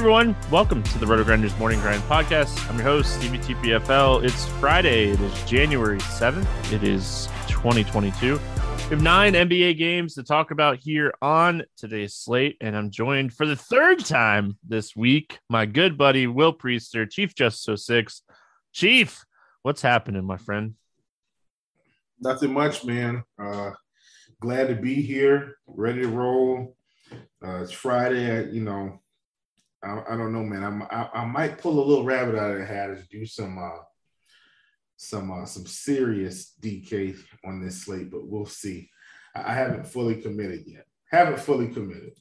[0.00, 0.34] everyone.
[0.50, 2.66] Welcome to the Roto Grinders Morning Grind Podcast.
[2.70, 4.24] I'm your host, Stevie TPFL.
[4.24, 5.10] It's Friday.
[5.10, 6.72] It is January 7th.
[6.72, 8.36] It is 2022.
[8.36, 8.40] We
[8.88, 13.44] have nine NBA games to talk about here on today's slate, and I'm joined for
[13.44, 18.22] the third time this week, my good buddy Will Priester, Chief Justice 06.
[18.72, 19.22] Chief,
[19.64, 20.76] what's happening, my friend?
[22.18, 23.22] Nothing much, man.
[23.38, 23.72] Uh,
[24.40, 26.74] glad to be here, ready to roll.
[27.44, 28.50] Uh, it's Friday.
[28.50, 29.02] You know,
[29.82, 30.62] I, I don't know, man.
[30.62, 33.58] I'm, I, I might pull a little rabbit out of the hat and do some
[33.58, 33.82] uh,
[34.96, 38.90] some uh, some serious DK on this slate, but we'll see.
[39.34, 40.86] I, I haven't fully committed yet.
[41.10, 42.12] Haven't fully committed.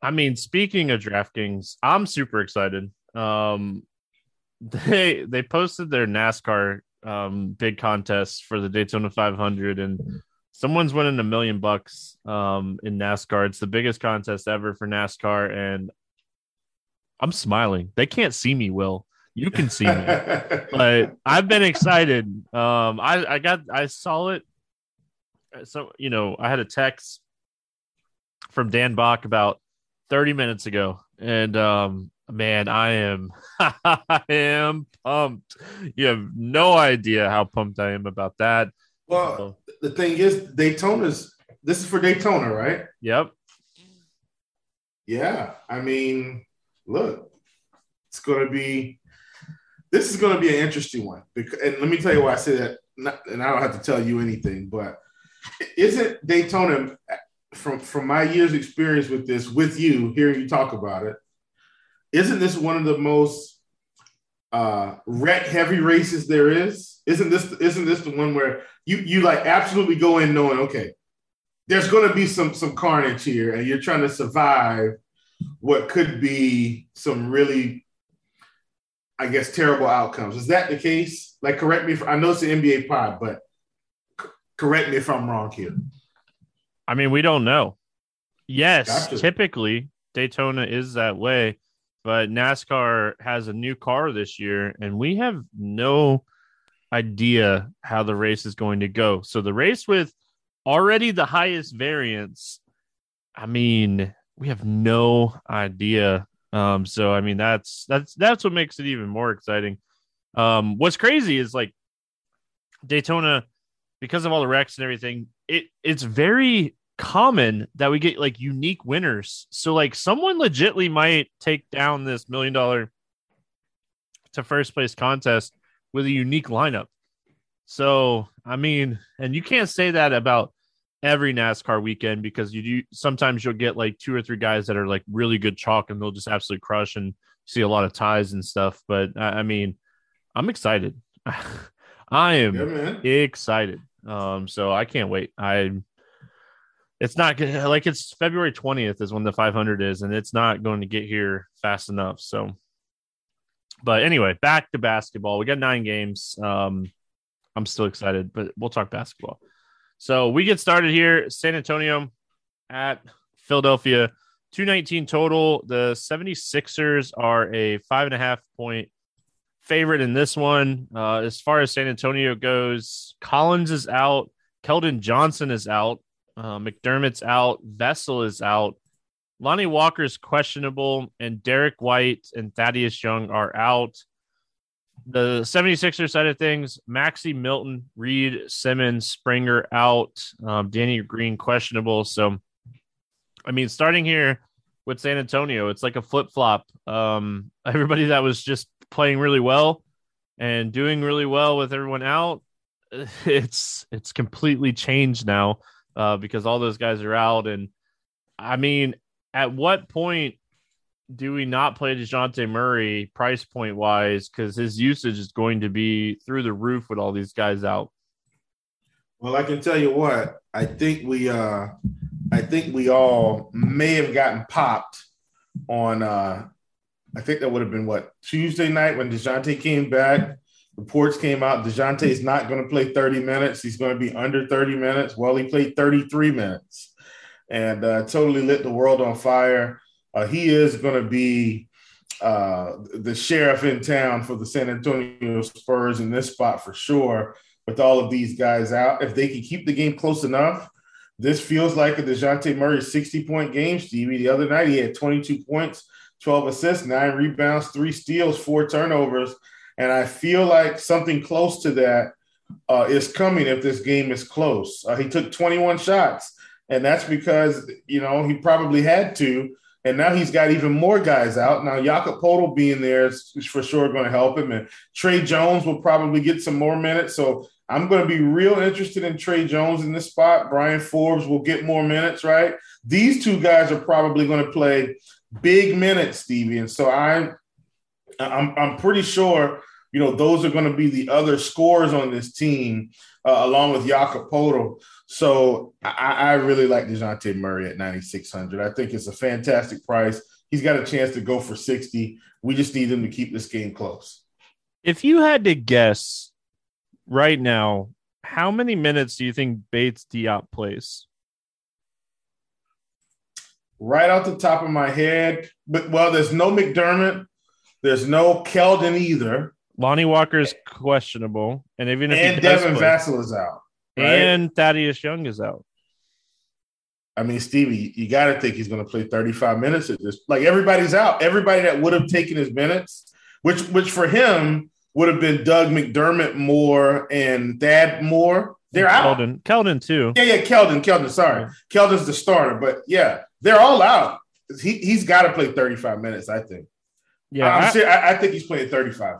[0.00, 2.90] I mean, speaking of DraftKings, I'm super excited.
[3.14, 3.84] Um,
[4.60, 10.00] they they posted their NASCAR um, big contest for the Daytona 500, and
[10.54, 13.46] someone's winning a million bucks um, in NASCAR.
[13.46, 15.90] It's the biggest contest ever for NASCAR, and
[17.20, 17.90] I'm smiling.
[17.96, 19.04] They can't see me, Will.
[19.34, 19.92] You can see me,
[20.70, 22.26] but I've been excited.
[22.54, 24.42] Um, I I got I saw it.
[25.64, 27.20] So you know, I had a text
[28.52, 29.60] from Dan Bach about
[30.10, 35.56] 30 minutes ago, and um, man, I am I am pumped.
[35.96, 38.68] You have no idea how pumped I am about that.
[39.08, 42.86] Well, so, the thing is, Daytona's this is for Daytona, right?
[43.02, 43.32] Yep.
[45.06, 46.46] Yeah, I mean,
[46.86, 47.30] look,
[48.08, 48.98] it's going to be
[49.92, 51.22] this is going to be an interesting one.
[51.34, 52.78] Because, and let me tell you why I say that.
[52.96, 54.98] Not, and I don't have to tell you anything, but
[55.76, 56.96] isn't Daytona
[57.52, 61.16] from from my years experience with this with you hearing you talk about it
[62.12, 63.53] isn't this one of the most
[64.54, 69.20] uh wreck heavy races there is isn't this isn't this the one where you you
[69.20, 70.92] like absolutely go in knowing okay
[71.66, 74.92] there's going to be some some carnage here and you're trying to survive
[75.58, 77.84] what could be some really
[79.18, 80.36] i guess terrible outcomes.
[80.36, 81.36] Is that the case?
[81.42, 83.40] Like correct me if i know it's an nba pod but
[84.20, 85.74] c- correct me if i'm wrong here.
[86.86, 87.76] I mean we don't know.
[88.46, 89.18] Yes gotcha.
[89.18, 91.58] typically daytona is that way
[92.04, 96.24] but NASCAR has a new car this year, and we have no
[96.92, 99.22] idea how the race is going to go.
[99.22, 100.12] So the race with
[100.66, 102.60] already the highest variance,
[103.34, 106.26] I mean, we have no idea.
[106.52, 109.78] Um, so I mean, that's that's that's what makes it even more exciting.
[110.36, 111.74] Um, what's crazy is like
[112.86, 113.46] Daytona,
[114.00, 118.40] because of all the wrecks and everything, it it's very common that we get like
[118.40, 119.46] unique winners.
[119.50, 122.90] So like someone legitly might take down this million dollar
[124.34, 125.54] to first place contest
[125.92, 126.86] with a unique lineup.
[127.66, 130.52] So I mean, and you can't say that about
[131.02, 134.76] every NASCAR weekend because you do sometimes you'll get like two or three guys that
[134.76, 137.92] are like really good chalk and they'll just absolutely crush and see a lot of
[137.92, 138.82] ties and stuff.
[138.88, 139.76] But I, mean,
[140.34, 141.00] I'm excited.
[142.08, 143.80] I am yeah, excited.
[144.06, 145.32] Um, so I can't wait.
[145.36, 145.72] I
[147.04, 147.62] it's not good.
[147.64, 151.04] Like it's February 20th is when the 500 is, and it's not going to get
[151.04, 152.18] here fast enough.
[152.18, 152.56] So,
[153.82, 155.38] but anyway, back to basketball.
[155.38, 156.38] We got nine games.
[156.42, 156.90] Um,
[157.54, 159.38] I'm still excited, but we'll talk basketball.
[159.98, 161.28] So we get started here.
[161.28, 162.10] San Antonio
[162.70, 163.02] at
[163.36, 164.10] Philadelphia,
[164.52, 165.62] 219 total.
[165.66, 168.90] The 76ers are a five and a half point
[169.60, 170.88] favorite in this one.
[170.94, 174.30] Uh, as far as San Antonio goes, Collins is out.
[174.64, 176.00] Keldon Johnson is out.
[176.36, 177.60] Uh, McDermott's out.
[177.64, 178.76] Vassell is out.
[179.40, 183.96] Lonnie Walker's questionable, and Derrick White and Thaddeus Young are out.
[185.06, 190.22] The 76er side of things, Maxey Milton, Reed, Simmons, Springer out.
[190.44, 192.04] Um, Danny Green questionable.
[192.04, 192.38] So,
[193.44, 194.40] I mean, starting here
[194.86, 196.66] with San Antonio, it's like a flip flop.
[196.86, 199.82] Um, everybody that was just playing really well
[200.38, 202.42] and doing really well with everyone out,
[203.26, 205.58] it's it's completely changed now
[205.96, 207.46] uh, because all those guys are out.
[207.46, 207.68] And
[208.38, 208.94] I mean,
[209.32, 210.36] at what point
[211.14, 214.28] do we not play DeJounte Murray price point wise?
[214.28, 217.90] Because his usage is going to be through the roof with all these guys out.
[219.20, 221.68] Well, I can tell you what, I think we uh
[222.32, 225.02] I think we all may have gotten popped
[225.68, 226.46] on uh
[227.16, 230.38] I think that would have been what Tuesday night when DeJounte came back
[230.76, 233.62] reports came out DeJounte is not going to play 30 minutes.
[233.62, 235.16] He's going to be under 30 minutes.
[235.16, 236.94] Well, he played 33 minutes
[237.48, 239.80] and uh, totally lit the world on fire.
[240.12, 241.68] Uh, he is going to be
[242.20, 247.36] uh, the sheriff in town for the San Antonio Spurs in this spot for sure.
[247.66, 250.68] With all of these guys out, if they can keep the game close enough,
[251.18, 254.18] This feels like a DeJounte Murray 60 point game, Stevie.
[254.18, 255.84] The other night he had 22 points,
[256.22, 259.34] 12 assists, nine rebounds, three steals, four turnovers.
[259.78, 262.12] And I feel like something close to that
[262.68, 264.84] uh, is coming if this game is close.
[264.86, 266.34] Uh, he took 21 shots,
[266.68, 269.56] and that's because, you know, he probably had to.
[269.86, 271.62] And now he's got even more guys out.
[271.62, 274.50] Now, Jakob Poeltl being there is for sure going to help him.
[274.50, 277.14] And Tre Jones will probably get some more minutes.
[277.14, 280.48] So I'm going to be real interested in Tre Jones in this spot.
[280.48, 282.54] Bryn Forbes will get more minutes, right?
[282.82, 284.96] These two guys are probably going to play
[285.42, 286.58] big minutes, Stevie.
[286.58, 287.36] And so I'm,
[288.20, 289.62] I'm, I'm pretty sure,
[289.92, 292.90] you know, those are going to be the other scores on this team,
[293.24, 294.80] uh, along with Jakob Poeltl.
[295.06, 298.60] So I, I really like DeJounte Murray at 9,600.
[298.60, 300.20] I think it's a fantastic price.
[300.50, 302.18] He's got a chance to go for 60.
[302.42, 304.22] We just need him to keep this game close.
[304.82, 306.30] If you had to guess
[307.06, 307.90] right now,
[308.22, 311.06] how many minutes do you think Bates Diop plays?
[313.78, 317.26] Right off the top of my head, but well, there's no McDermott,
[317.84, 319.52] there's no Keldon either.
[319.76, 323.60] Lonnie Walker's questionable, and even if and Devin play, Vassell is out,
[323.96, 324.06] right?
[324.06, 325.64] and Thaddeus Young is out.
[327.16, 330.20] I mean, Stevie, you got to think he's going to play 35 minutes at this.
[330.26, 331.22] Like everybody's out.
[331.22, 335.68] Everybody that would have taken his minutes, which which for him would have been Doug
[335.68, 338.56] McDermott Moore and Thad Moore.
[338.72, 339.18] They're out.
[339.18, 340.12] Keldon, Keldon too.
[340.16, 341.10] Yeah, yeah, Keldon, Keldon.
[341.10, 341.50] Sorry, yeah.
[341.70, 344.20] Keldon's the starter, but yeah, they're all out.
[344.62, 346.28] He he's got to play 35 minutes.
[346.28, 346.66] I think.
[347.34, 349.16] Yeah, I, I, I think he's playing 35.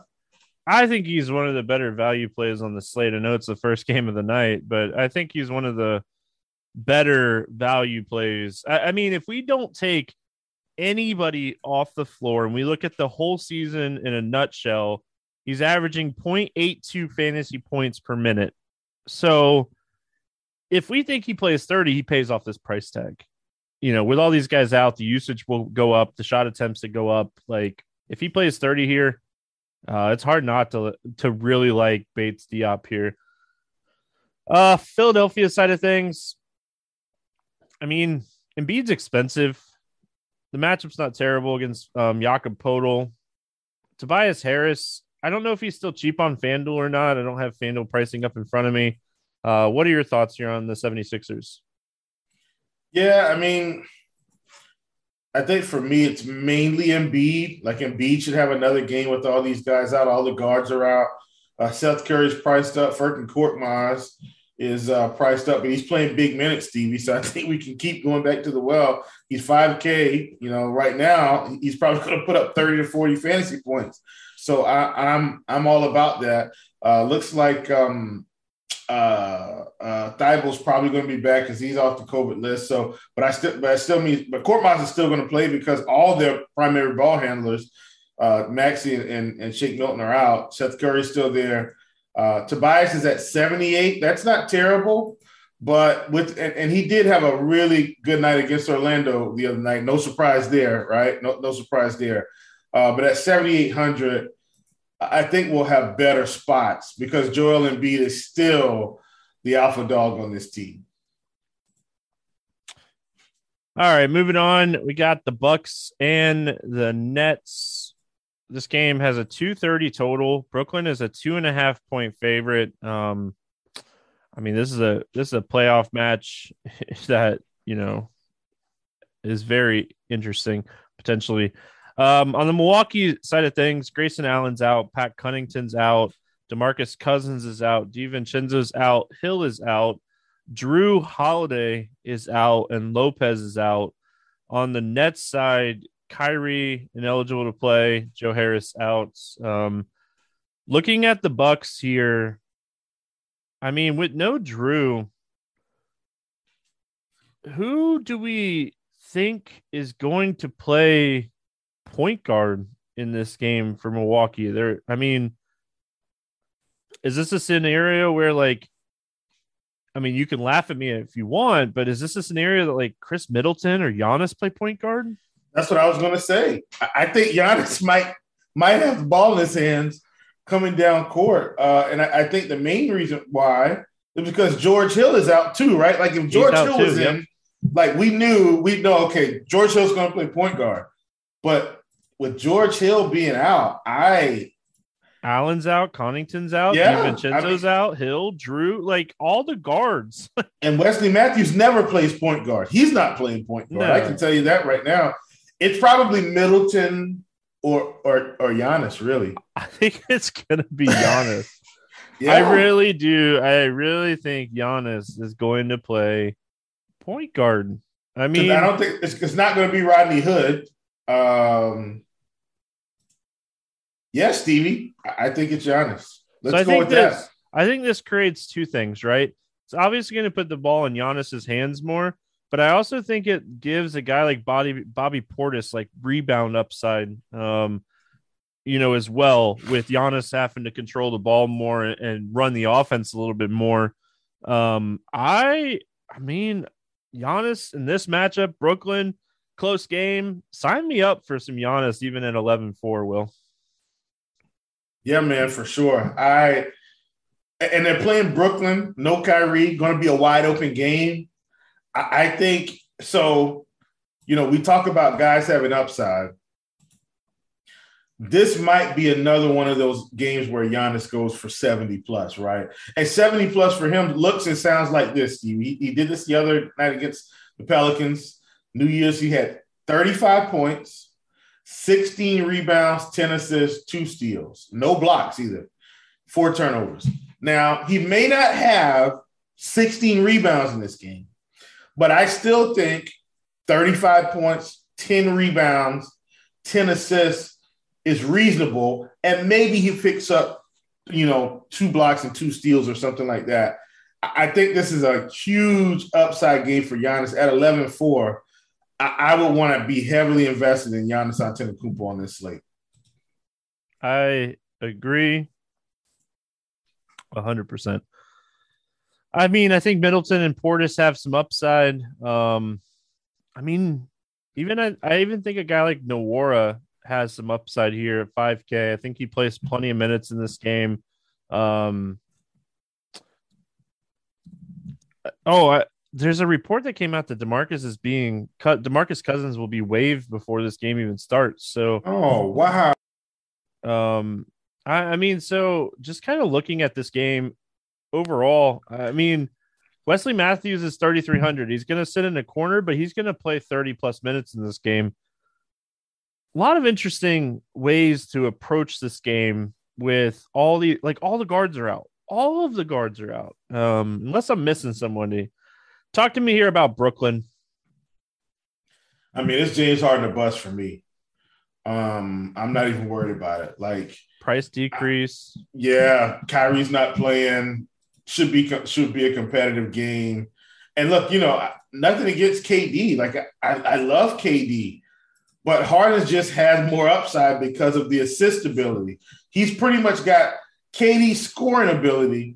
[0.67, 3.13] I think he's one of the better value plays on the slate.
[3.13, 5.75] I know it's the first game of the night, but I think he's one of
[5.75, 6.03] the
[6.73, 8.63] better value plays.
[8.67, 10.13] I, I mean, if we don't take
[10.77, 15.03] anybody off the floor and we look at the whole season in a nutshell,
[15.45, 18.53] He's averaging 0.82 fantasy points per minute.
[19.07, 19.69] So
[20.71, 23.23] if we think he plays 30, he pays off this price tag.
[23.79, 26.81] You know, with all these guys out, the usage will go up, the shot attempts
[26.81, 27.31] to go up.
[27.47, 29.21] Like if he plays 30 here,
[29.87, 33.15] uh, it's hard not to to really like Bates Diop here.
[34.47, 36.35] Uh Philadelphia side of things.
[37.81, 38.23] I mean,
[38.59, 39.61] Embiid's expensive.
[40.51, 43.11] The matchup's not terrible against um Jakob Poeltl.
[43.97, 47.17] Tobias Harris, I don't know if he's still cheap on FanDuel or not.
[47.17, 48.99] I don't have FanDuel pricing up in front of me.
[49.43, 51.61] Uh, what are your thoughts here on the 76ers?
[52.91, 53.85] Yeah, I mean,
[55.35, 57.63] I think for me, it's mainly Embiid.
[57.63, 60.07] Like Embiid should have another game with all these guys out.
[60.07, 61.09] All the guards are out.
[61.59, 62.95] Uh, Seth Curry's priced up.
[62.95, 64.11] Furkan Korkmaz
[64.57, 66.97] is uh, priced up, but he's playing big minutes, Stevie.
[66.97, 69.03] So I think we can keep going back to the well.
[69.27, 70.37] He's 5K.
[70.39, 74.01] You know, right now, he's probably going to put up 30 to 40 fantasy points.
[74.37, 76.51] So I, am I'm, I'm all about that.
[76.83, 78.25] Uh, looks like um,
[78.89, 82.67] uh, uh, Thybulle's probably going to be back because he's off the COVID list.
[82.67, 85.47] So, but I still, but I still mean, but Korkmaz is still going to play
[85.47, 87.71] because all their primary ball handlers,
[88.19, 90.53] uh, Maxey and, and, and Shake Milton are out.
[90.53, 91.75] Seth Curry's still there.
[92.15, 93.99] Uh, Tobias is at 78.
[93.99, 95.17] That's not terrible,
[95.59, 99.57] but with and, and, he did have a really good night against Orlando the other
[99.57, 99.83] night.
[99.83, 101.21] No surprise there, right?
[101.21, 102.27] No, no surprise there.
[102.73, 104.29] Uh, but at 7,800,
[104.99, 109.01] I think we'll have better spots because Joel Embiid is still
[109.43, 110.85] the alpha dog on this team.
[113.77, 114.85] All right, moving on.
[114.85, 117.93] We got the Bucks and the Nets.
[118.49, 120.47] This game has a 230 total.
[120.49, 122.71] Brooklyn is a two and a half point favorite.
[122.81, 123.35] Um,
[124.35, 126.53] I mean, this is a this is a playoff match
[127.07, 128.09] that you know
[129.25, 130.63] is very interesting
[130.97, 131.51] potentially.
[131.97, 136.13] Um, on the Milwaukee side of things, Grayson Allen's out, Pat Connaughton's out,
[136.51, 140.01] Demarcus Cousins is out, DiVincenzo's out, Hill is out,
[140.53, 143.93] Jrue Holiday is out, and Lopez is out.
[144.49, 149.17] On the Nets side, Kyrie ineligible to play, Joe Harris out.
[149.43, 149.87] Um,
[150.67, 152.39] looking at the Bucks here,
[153.61, 155.09] I mean, with no Jrue,
[157.55, 161.31] who do we think is going to play
[161.95, 164.51] point guard in this game for Milwaukee.
[164.51, 165.35] There, I mean,
[167.03, 168.67] is this a scenario where like,
[169.93, 172.65] I mean, you can laugh at me if you want, but is this a scenario
[172.65, 175.15] that like Khris Middleton or Giannis play point guard?
[175.53, 176.63] That's what I was gonna say.
[176.93, 178.13] I think Giannis might
[178.55, 180.01] might have the ball in his hands
[180.45, 183.83] coming down court, uh, and I, I, think the main reason why
[184.15, 185.99] is because George Hill is out too, right?
[185.99, 187.25] Like if George Hill was in, yep.
[187.73, 190.87] like we knew we know okay, George Hill's gonna play point guard,
[191.41, 191.81] but
[192.19, 194.51] with George Hill being out, I
[195.25, 200.29] Allen's out, Connaughton's out, yeah, DiVincenzo's I mean, out, Hill, Jrue, like all the guards.
[200.61, 202.69] and Wesley Matthews never plays point guard.
[202.69, 203.87] He's not playing point guard.
[203.87, 203.93] No.
[203.93, 205.15] I can tell you that right now.
[205.59, 207.25] It's probably Middleton
[207.63, 209.35] or or or Giannis, really.
[209.55, 211.49] I think it's gonna be Giannis.
[212.19, 212.33] yeah.
[212.33, 213.39] I really do.
[213.39, 216.35] I really think Giannis is going to play
[217.01, 217.79] point guard.
[218.15, 220.69] I mean, I don't think it's, it's not going to be Rodney Hood.
[221.07, 222.04] Um,
[224.15, 224.95] yes, Stevie.
[225.05, 226.19] I think it's Giannis.
[226.41, 227.29] Let's so go with this, that.
[227.53, 229.35] I think this creates two things, right?
[229.65, 232.17] It's obviously going to put the ball in Giannis's hands more,
[232.51, 237.17] but I also think it gives a guy like Bobby Bobby Portis like rebound upside,
[237.33, 237.83] um,
[238.63, 242.65] you know, as well with Giannis having to control the ball more and run the
[242.65, 243.93] offense a little bit more.
[244.45, 245.79] Um, I,
[246.09, 246.67] I mean,
[247.15, 249.15] Giannis in this matchup, Brooklyn,
[249.57, 250.43] close game.
[250.51, 253.31] Sign me up for some Giannis even at 11-4, Will.
[255.05, 256.13] Yeah, man, for sure.
[256.19, 256.67] I
[257.61, 261.29] and they're playing Brooklyn, no Kyrie, going to be a wide open game.
[261.93, 263.65] I, I think so.
[264.25, 266.31] You know, we talk about guys having upside.
[268.17, 272.69] This might be another one of those games where Giannis goes for 70 plus, right?
[272.95, 275.59] And 70 plus for him looks and sounds like this, Steve.
[275.59, 278.39] He, he did this the other night against the Pelicans.
[278.73, 281.11] New Year's, he had 35 points,
[281.65, 285.67] 16 rebounds, 10 assists, two steals, no blocks either,
[286.27, 287.07] four turnovers.
[287.41, 289.19] Now, he may not have
[289.57, 291.27] 16 rebounds in this game,
[291.97, 293.11] but I still think
[293.67, 296.15] 35 points, 10 rebounds,
[296.65, 297.57] 10 assists
[298.03, 299.09] is reasonable.
[299.23, 300.63] And maybe he picks up,
[301.09, 303.79] you know, two blocks and two steals or something like that.
[304.21, 308.43] I think this is a huge upside game for Giannis at 11 4.
[308.99, 312.61] I, would want to be heavily invested in Giannis Antetokounmpo on this slate.
[314.01, 315.49] I agree,
[317.35, 318.03] hundred percent.
[319.33, 322.01] I mean, I think Middleton and Portis have some upside.
[322.23, 322.79] Um,
[323.53, 324.07] I mean,
[324.55, 328.93] even I, I even think a guy like Nwora has some upside here at 5K.
[328.93, 331.03] I think he plays plenty of minutes in this game.
[331.49, 332.19] Um,
[335.45, 335.83] oh, I,
[336.15, 338.81] there's a report that came out that Demarcus is being cut.
[338.81, 341.65] Demarcus Cousins will be waived before this game even starts.
[341.65, 342.93] So, oh wow.
[343.83, 344.45] Um,
[344.85, 347.57] I, I mean, so just kind of looking at this game
[348.13, 349.49] overall, I mean,
[350.05, 351.69] Wesley Matthews is 3,300.
[351.69, 354.55] He's going to sit in a corner, but he's going to play 30 plus minutes
[354.55, 355.13] in this game.
[356.55, 361.45] A lot of interesting ways to approach this game with all the like all the
[361.45, 362.07] guards are out.
[362.29, 363.57] All of the guards are out.
[363.69, 365.51] Um, unless I'm missing somebody.
[366.15, 367.43] Talk to me here about Brooklyn.
[369.33, 371.03] I mean, it's James Harden a bust for me.
[371.85, 373.75] Um, I'm not even worried about it.
[373.79, 375.51] Like price decrease.
[375.57, 377.89] I, yeah, Kyrie's not playing.
[378.27, 380.47] Should be should be a competitive game.
[380.95, 383.17] And look, you know, nothing against KD.
[383.17, 385.01] Like I, I love KD,
[385.65, 389.19] but Harden just has more upside because of the assist ability.
[389.49, 390.53] He's pretty much got
[390.93, 392.55] KD's scoring ability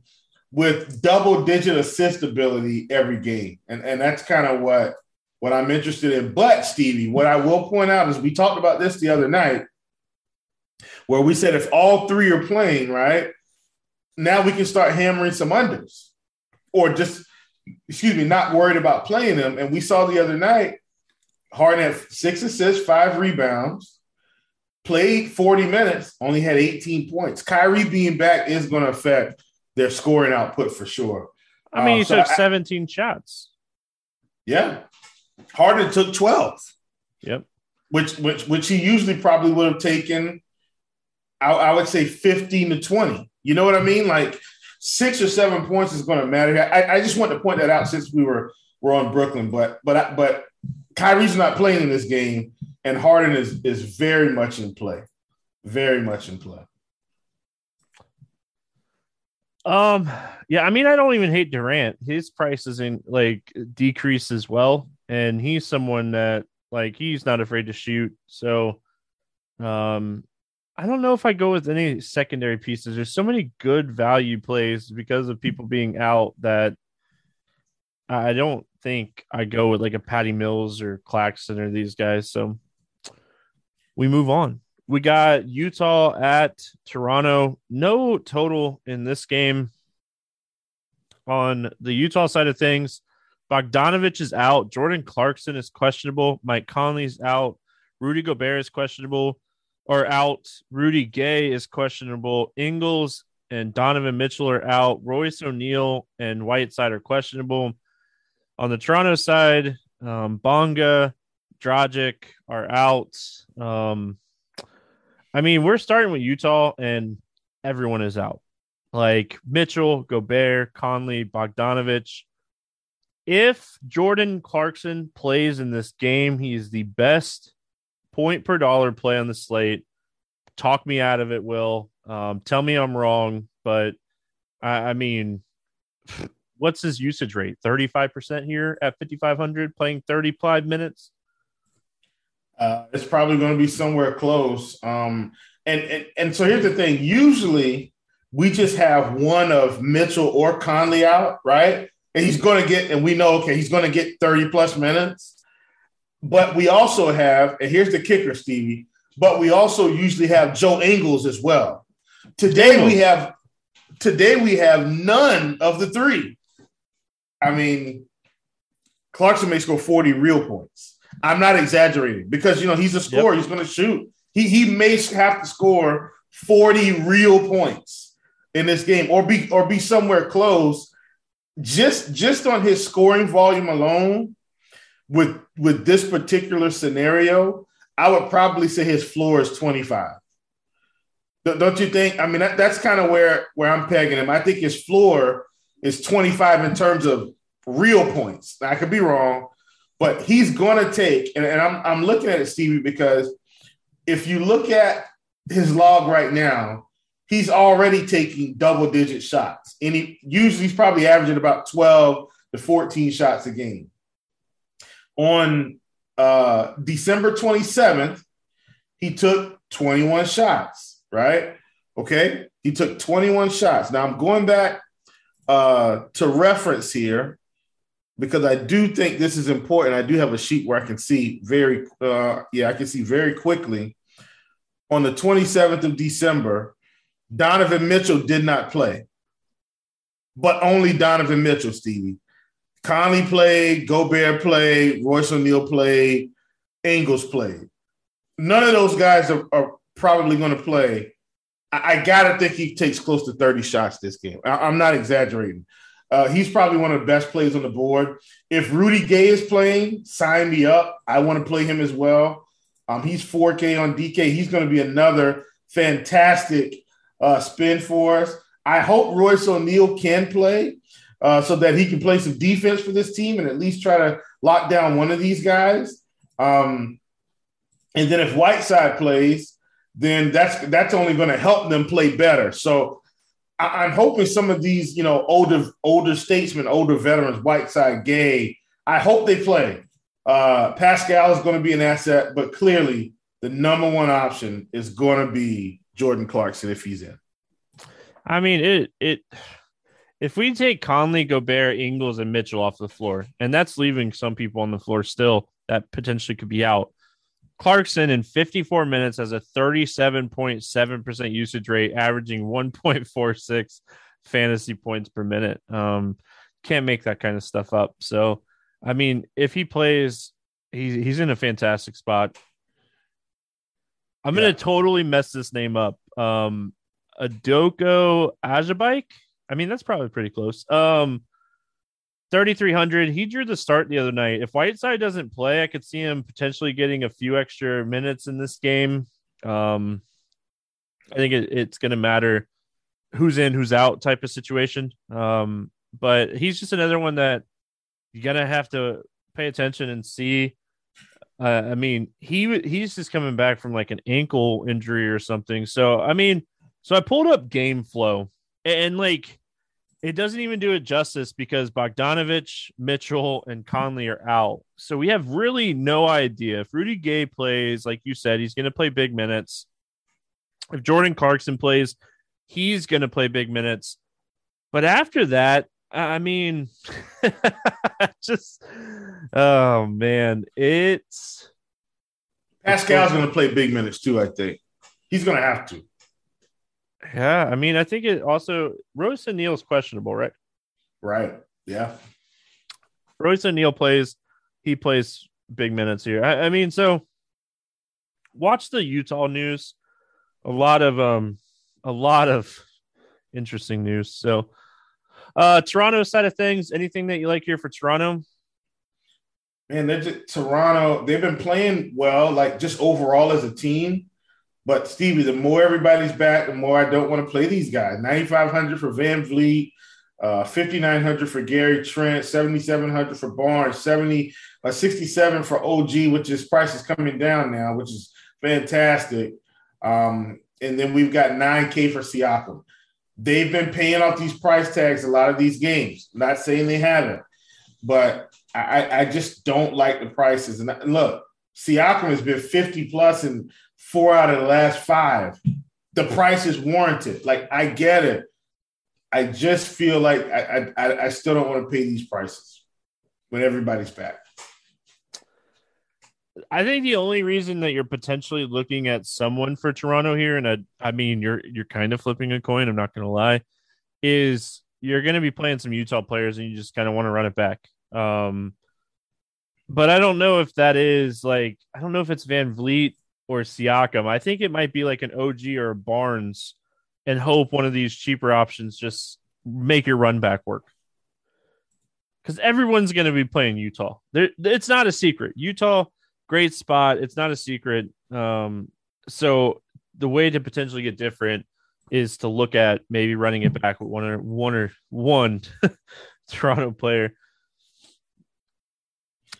[0.51, 3.59] with double digit assist ability every game.
[3.67, 4.95] And, and that's kind of what,
[5.39, 6.33] what I'm interested in.
[6.33, 9.65] But Stevie, what I will point out is we talked about this the other night
[11.07, 13.31] where we said if all three are playing, right?
[14.17, 16.09] Now we can start hammering some unders
[16.73, 17.25] or just,
[17.87, 19.57] excuse me, not worried about playing them.
[19.57, 20.79] And we saw the other night,
[21.51, 23.99] Harden had six assists, five rebounds,
[24.83, 27.41] played 40 minutes, only had 18 points.
[27.41, 29.43] Kyrie being back is going to affect
[29.75, 31.29] their scoring output for sure.
[31.71, 33.51] I mean, um, he so took I, 17 shots.
[34.45, 34.83] Yeah.
[35.53, 36.59] Harden took 12.
[37.21, 37.45] Yep.
[37.89, 40.41] Which which which he usually probably would have taken
[41.41, 43.29] I, I would say 15 to 20.
[43.43, 44.07] You know what I mean?
[44.07, 44.39] Like
[44.79, 46.57] six or seven points is going to matter.
[46.61, 49.79] I, I just want to point that out since we were we're on Brooklyn, but
[49.83, 50.45] but but
[50.95, 55.03] Kyrie's not playing in this game, and Harden is is very much in play,
[55.65, 56.61] very much in play.
[59.65, 60.09] Um,
[60.47, 61.97] yeah, I mean, I don't even hate Durant.
[62.05, 67.67] His price isn't like decrease as well, and he's someone that like he's not afraid
[67.67, 68.15] to shoot.
[68.27, 68.81] So,
[69.59, 70.23] um,
[70.77, 72.95] I don't know if I go with any secondary pieces.
[72.95, 76.75] There's so many good value plays because of people being out that
[78.07, 82.31] I don't think I go with like a Patty Mills or Claxton or these guys.
[82.31, 82.57] So
[83.95, 84.61] we move on.
[84.89, 87.59] We got Utah at Toronto.
[87.69, 89.69] No total in this game.
[91.27, 93.01] On the Utah side of things,
[93.51, 94.71] Bogdanovic is out.
[94.71, 96.39] Jordan Clarkson is questionable.
[96.43, 97.59] Mike Conley's out.
[97.99, 99.39] Rudy Gobert is questionable.
[99.87, 100.49] are out.
[100.71, 102.51] Rudy Gay is questionable.
[102.55, 105.01] Ingles and Donovan Mitchell are out.
[105.03, 107.73] Royce O'Neale and Whiteside are questionable.
[108.57, 111.13] On the Toronto side, um, Bonga,
[111.61, 113.15] Dragic are out.
[113.55, 114.17] Um,
[115.33, 117.17] I mean, we're starting with Utah, and
[117.63, 118.41] everyone is out.
[118.91, 122.23] Like Mitchell, Gobert, Conley, Bogdanovic.
[123.27, 127.53] If Jordan Clarkson plays in this game, he is the best
[128.11, 129.85] point per dollar play on the slate.
[130.57, 131.91] Talk me out of it, Will.
[132.07, 133.93] Um, tell me I'm wrong, but
[134.63, 135.43] I, I mean,
[136.57, 137.57] what's his usage rate?
[137.63, 141.11] 35% here at 5,500, playing 35 minutes?
[142.59, 144.77] Uh, it's probably going to be somewhere close.
[144.83, 145.31] Um,
[145.65, 147.93] and, and and so here's the thing: usually
[148.31, 151.89] we just have one of Mitchell or Conley out, right?
[152.13, 154.77] And he's going to get, and we know, okay, he's going to get 30 plus
[154.77, 155.43] minutes.
[156.21, 158.87] But we also have, and here's the kicker, Stevie.
[159.17, 161.85] But we also usually have Joe Ingles as well.
[162.37, 163.33] Today we have,
[163.99, 166.37] today we have none of the three.
[167.41, 168.05] I mean,
[169.13, 170.97] Clarkson may score 40 real points.
[171.23, 173.33] I'm not exaggerating because you know he's a scorer.
[173.33, 173.43] Yep.
[173.43, 174.09] He's going to shoot.
[174.33, 178.15] He he may have to score 40 real points
[178.53, 180.93] in this game, or be or be somewhere close.
[181.59, 184.35] Just just on his scoring volume alone,
[185.09, 190.11] with with this particular scenario, I would probably say his floor is 25.
[191.43, 192.19] Don't you think?
[192.19, 194.29] I mean, that, that's kind of where where I'm pegging him.
[194.29, 195.47] I think his floor
[195.81, 197.33] is 25 in terms of
[197.65, 198.57] real points.
[198.61, 199.47] I could be wrong,
[199.99, 203.33] but he's going to take, and, and I'm, I'm looking at it, Stevie, because
[204.07, 205.05] if you look at
[205.49, 206.87] his log right now,
[207.27, 209.75] he's already taking double digit shots.
[209.81, 213.91] And he usually he's probably averaging about 12 to 14 shots a game.
[215.17, 215.79] On
[216.17, 218.21] uh, December 27th,
[218.97, 221.55] he took 21 shots, right?
[221.97, 222.47] Okay.
[222.63, 223.91] He took 21 shots.
[223.91, 224.81] Now I'm going back
[225.47, 227.38] uh, to reference here
[228.19, 229.95] because I do think this is important.
[229.95, 233.01] I do have a sheet where I can see very, uh, yeah, I can see
[233.01, 233.95] very quickly.
[234.91, 236.75] On the 27th of December,
[237.33, 239.05] Donovan Mitchell did not play,
[240.35, 242.17] but only Donovan Mitchell, Stevie.
[242.83, 246.31] Conley played, Gobert played, Royce O'Neale played,
[246.83, 247.69] Ingles played.
[248.37, 251.13] None of those guys are, are probably going to play.
[251.71, 254.39] I, I got to think he takes close to 30 shots this game.
[254.43, 255.65] I, I'm not exaggerating.
[256.11, 258.17] Uh, he's probably one of the best players on the board.
[258.49, 260.99] If Rudy Gay is playing, sign me up.
[261.07, 262.47] I want to play him as well.
[262.87, 264.31] Um, he's 4K on DK.
[264.31, 266.83] He's going to be another fantastic
[267.21, 268.35] uh, spin for us.
[268.65, 270.77] I hope Royce O'Neale can play
[271.21, 273.97] uh, so that he can play some defense for this team and at least try
[273.97, 276.01] to lock down one of these guys.
[276.37, 276.99] Um,
[277.95, 279.55] and then if Whiteside plays,
[279.95, 282.51] then that's that's only going to help them play better.
[282.51, 283.01] So
[283.59, 288.57] I, am hoping some of these, you know, older older statesmen, older veterans, Whiteside, Gay,
[288.87, 289.83] I hope they play.
[290.25, 294.89] Uh, Pascal is going to be an asset, but clearly the number one option is
[294.89, 297.17] going to be Jordan Clarkson if he's in.
[298.25, 299.21] I mean, it it
[300.21, 304.35] if we take Conley, Gobert, Ingles, and Mitchell off the floor, and that's leaving some
[304.35, 306.93] people on the floor still that potentially could be out.
[307.59, 313.81] Clarkson in 54 minutes has a 37.7% usage rate, averaging 1.46
[314.23, 315.61] fantasy points per minute.
[315.69, 316.17] Um,
[316.63, 317.95] can't make that kind of stuff up.
[317.99, 318.43] So,
[318.83, 320.31] I mean, if he plays,
[320.71, 322.37] he's he's in a fantastic spot.
[324.23, 324.41] I'm yeah.
[324.41, 325.99] gonna totally mess this name up.
[326.17, 326.73] Um,
[327.19, 329.11] Adoko Ajabike.
[329.49, 330.69] I mean, that's probably pretty close.
[330.69, 331.23] Um,
[332.31, 333.09] 3,300.
[333.09, 334.41] He drew the start the other night.
[334.41, 338.37] If Whiteside doesn't play, I could see him potentially getting a few extra minutes in
[338.37, 339.07] this game.
[339.43, 340.01] Um,
[341.11, 342.47] I think it, it's going to matter
[343.15, 344.91] who's in, who's out type of situation.
[345.11, 347.43] Um, but he's just another one that
[348.13, 349.01] you're going to have to
[349.35, 350.55] pay attention and see.
[351.39, 355.65] Uh, I mean, he he's just coming back from like an ankle injury or something.
[355.65, 356.45] So, I mean,
[356.81, 358.29] so I pulled up game flow
[358.65, 359.38] and like
[360.01, 364.61] it doesn't even do it justice because Bogdanovic, Mitchell, and Conley are out.
[364.77, 368.65] So we have really no idea if Rudy Gay plays, like you said, he's going
[368.65, 369.65] to play big minutes.
[370.71, 371.95] If Jordan Clarkson plays,
[372.47, 373.97] he's going to play big minutes.
[374.71, 376.69] But after that, I mean,
[378.23, 378.63] just
[379.33, 381.51] oh man, it's
[382.63, 384.19] Pascal's going to play big minutes too.
[384.19, 384.59] I think
[385.09, 385.83] he's going to have to.
[387.13, 390.31] Yeah, I mean, I think it also Royce O'Neale is questionable, right?
[391.01, 391.33] Right.
[391.65, 391.93] Yeah.
[393.19, 394.15] Royce O'Neale plays.
[394.61, 396.23] He plays big minutes here.
[396.23, 397.07] I, I mean, so
[398.33, 399.73] watch the Utah news.
[400.45, 401.37] a lot of um,
[401.83, 402.57] a lot of
[403.33, 404.13] interesting news.
[404.13, 404.49] So,
[405.35, 408.21] uh, Toronto side of things, anything that you like here for Toronto?
[409.69, 411.05] Man, they're just, Toronto.
[411.05, 414.07] They've been playing well, like just overall as a team.
[414.65, 417.99] But Stevie, the more everybody's back, the more I don't want to play these guys.
[417.99, 419.71] Ninety five hundred for VanVleet,
[420.21, 426.47] uh, 5900 for Gary Trent, 7700 for Barnes, 70 uh, 67 for OG, which is
[426.47, 429.35] price is coming down now, which is fantastic.
[429.81, 432.63] Um, and then we've got 9K for Siakam.
[433.17, 436.09] They've been paying off these price tags a lot of these games.
[436.13, 437.21] not saying they haven't,
[437.81, 440.59] but I, I just don't like the prices.
[440.59, 441.23] And look,
[441.55, 443.49] Siakam has been 50 plus in
[443.91, 445.39] four out of the last five.
[445.93, 447.25] The price is warranted.
[447.25, 448.25] Like I get it.
[449.11, 452.63] I just feel like I, I, I still don't want to pay these prices
[453.29, 454.19] when everybody's back.
[456.51, 460.47] I think the only reason that you're potentially looking at someone for Toronto here, and
[460.47, 462.69] I, I mean you're you're kind of flipping a coin.
[462.69, 463.41] I'm not going to lie,
[464.03, 467.07] is you're going to be playing some Utah players, and you just kind of want
[467.07, 467.59] to run it back.
[467.91, 468.53] Um,
[469.67, 472.95] but I don't know if that is like I don't know if it's VanVleet
[473.29, 474.07] or Siakam.
[474.07, 476.55] I think it might be like an OG or a Barnes
[477.05, 480.65] and hope one of these cheaper options just make your run back work.
[482.23, 483.99] Because everyone's going to be playing Utah.
[484.13, 485.33] It's not a secret.
[485.35, 485.85] Utah,
[486.27, 486.97] great spot.
[486.97, 487.89] It's not a secret.
[488.11, 488.71] Um,
[489.07, 489.61] so
[489.97, 491.45] the way to potentially get different
[491.91, 495.41] is to look at maybe running it back with one or one or one
[496.29, 497.13] Toronto player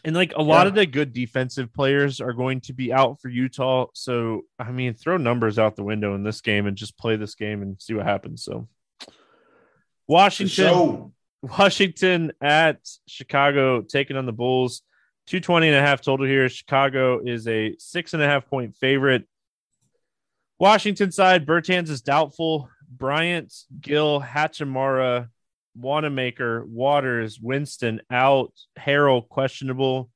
[0.04, 0.68] and like a lot yeah.
[0.70, 3.88] of the good defensive players are going to be out for Utah.
[3.94, 7.36] So, I mean, throw numbers out the window in this game and just play this
[7.36, 8.44] game and see what happens.
[8.44, 8.68] So,
[10.08, 14.82] Washington, Washington at Chicago taking on the Bulls.
[15.28, 16.50] 220 and a half total here.
[16.50, 19.28] Chicago is a six and a half point favorite.
[20.60, 22.68] Washington side, Bertans is doubtful.
[22.90, 25.30] Bryant, Gill, Hachimura,
[25.76, 30.10] Wanamaker, Waters, Winston out, Harrell questionable.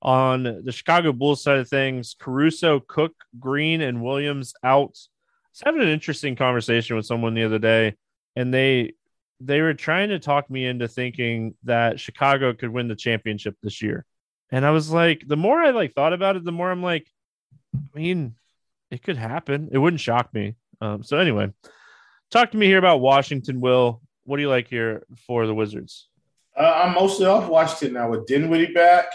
[0.00, 4.96] On the Chicago Bulls side of things, Caruso, Cook, Green, and Williams out.
[4.96, 7.96] I was having an interesting conversation with someone the other day,
[8.36, 8.92] and they
[9.40, 13.82] they were trying to talk me into thinking that Chicago could win the championship this
[13.82, 14.04] year.
[14.50, 17.06] And I was like, the more I like thought about it, the more I'm like,
[17.74, 18.34] I mean,
[18.90, 19.68] it could happen.
[19.72, 20.56] It wouldn't shock me.
[20.80, 21.52] Um, so anyway,
[22.30, 23.60] talk to me here about Washington.
[23.60, 26.06] Will what do you like here for the Wizards?
[26.54, 29.06] Uh, I'm mostly off Washington now with Dinwiddie back.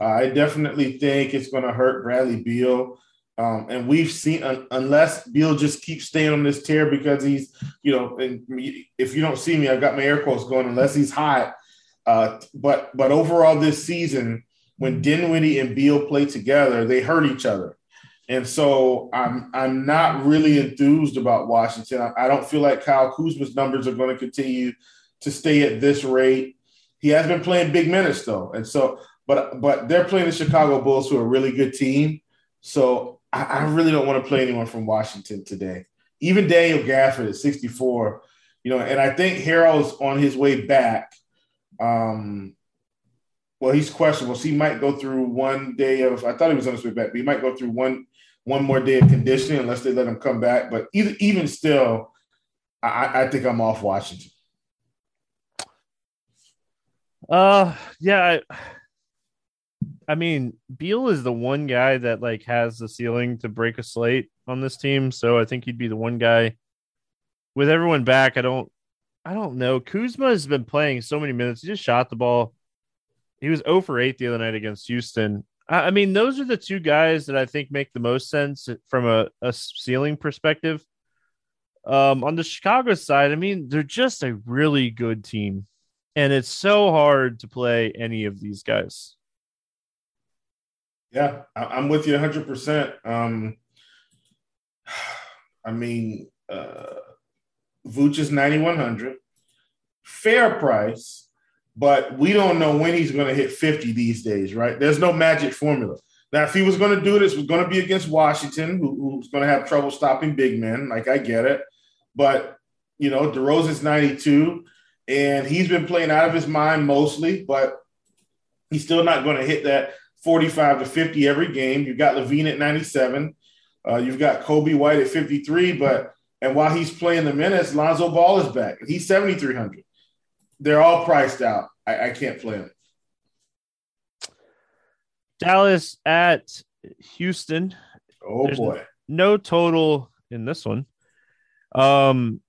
[0.00, 2.98] Uh, I definitely think it's going to hurt Bradley Beal.
[3.36, 7.92] Um, and we've seen, unless Beal just keeps staying on this tear because he's, you
[7.92, 8.44] know, and
[8.96, 11.54] if you don't see me, I've got my air quotes going, unless he's hot.
[12.06, 14.42] Uh, but but overall this season,
[14.78, 17.75] when Dinwiddie and Beal play together, they hurt each other.
[18.28, 22.00] And so I'm I'm not really enthused about Washington.
[22.00, 24.72] I, I don't feel like Kyle Kuzma's numbers are going to continue
[25.20, 26.56] to stay at this rate.
[26.98, 30.80] He has been playing big minutes though, and so but but they're playing the Chicago
[30.80, 32.20] Bulls, who are a really good team.
[32.60, 35.86] So I, I really don't want to play anyone from Washington today.
[36.20, 38.22] Even Daniel Gafford at 64,
[38.64, 41.12] you know, and I think Harrell's on his way back.
[41.78, 42.56] Um,
[43.60, 44.34] well, he's questionable.
[44.34, 46.24] So he might go through one day of.
[46.24, 48.06] I thought he was on his way back, but he might go through one
[48.46, 50.70] one more day of conditioning unless they let him come back.
[50.70, 52.12] But either, even still,
[52.80, 54.30] I, I think I'm off Washington.
[57.28, 58.38] Uh, yeah.
[58.48, 58.56] I,
[60.06, 63.82] I mean, Beal is the one guy that like has the ceiling to break a
[63.82, 66.54] slate on this team, so I think he'd be the one guy.
[67.56, 68.70] With everyone back, I don't,
[69.24, 69.80] I don't know.
[69.80, 71.62] Kuzma has been playing so many minutes.
[71.62, 72.54] He just shot the ball.
[73.40, 75.44] He was 0 for 8 the other night against Houston.
[75.68, 79.06] I mean, those are the two guys that I think make the most sense from
[79.06, 80.84] a, a ceiling perspective.
[81.84, 85.66] Um, on the Chicago side, I mean, they're just a really good team,
[86.14, 89.16] and it's so hard to play any of these guys.
[91.10, 92.94] Yeah, I'm with you 100%.
[93.04, 93.56] Um,
[95.64, 96.94] I mean, uh,
[97.86, 99.16] Vooch is 9,100,
[100.04, 101.25] fair price
[101.76, 104.78] but we don't know when he's going to hit 50 these days, right?
[104.78, 105.96] There's no magic formula.
[106.32, 108.78] Now, if he was going to do this, it was going to be against Washington,
[108.78, 110.88] who, who's going to have trouble stopping big men.
[110.88, 111.62] Like, I get it.
[112.14, 112.56] But,
[112.98, 114.64] you know, DeRozan's 92,
[115.06, 117.76] and he's been playing out of his mind mostly, but
[118.70, 121.84] he's still not going to hit that 45 to 50 every game.
[121.84, 123.36] You've got LaVine at 97.
[123.88, 126.12] Uh, you've got Coby White at 53, but
[126.42, 128.78] and while he's playing the minutes, Lonzo Ball is back.
[128.86, 129.85] He's 7,300
[130.60, 131.68] they're all priced out.
[131.86, 132.70] I, I can't play them.
[135.38, 136.62] Dallas at
[137.16, 137.74] Houston.
[138.26, 138.82] Oh There's boy.
[139.08, 140.86] No total in this one.
[141.74, 142.40] Um,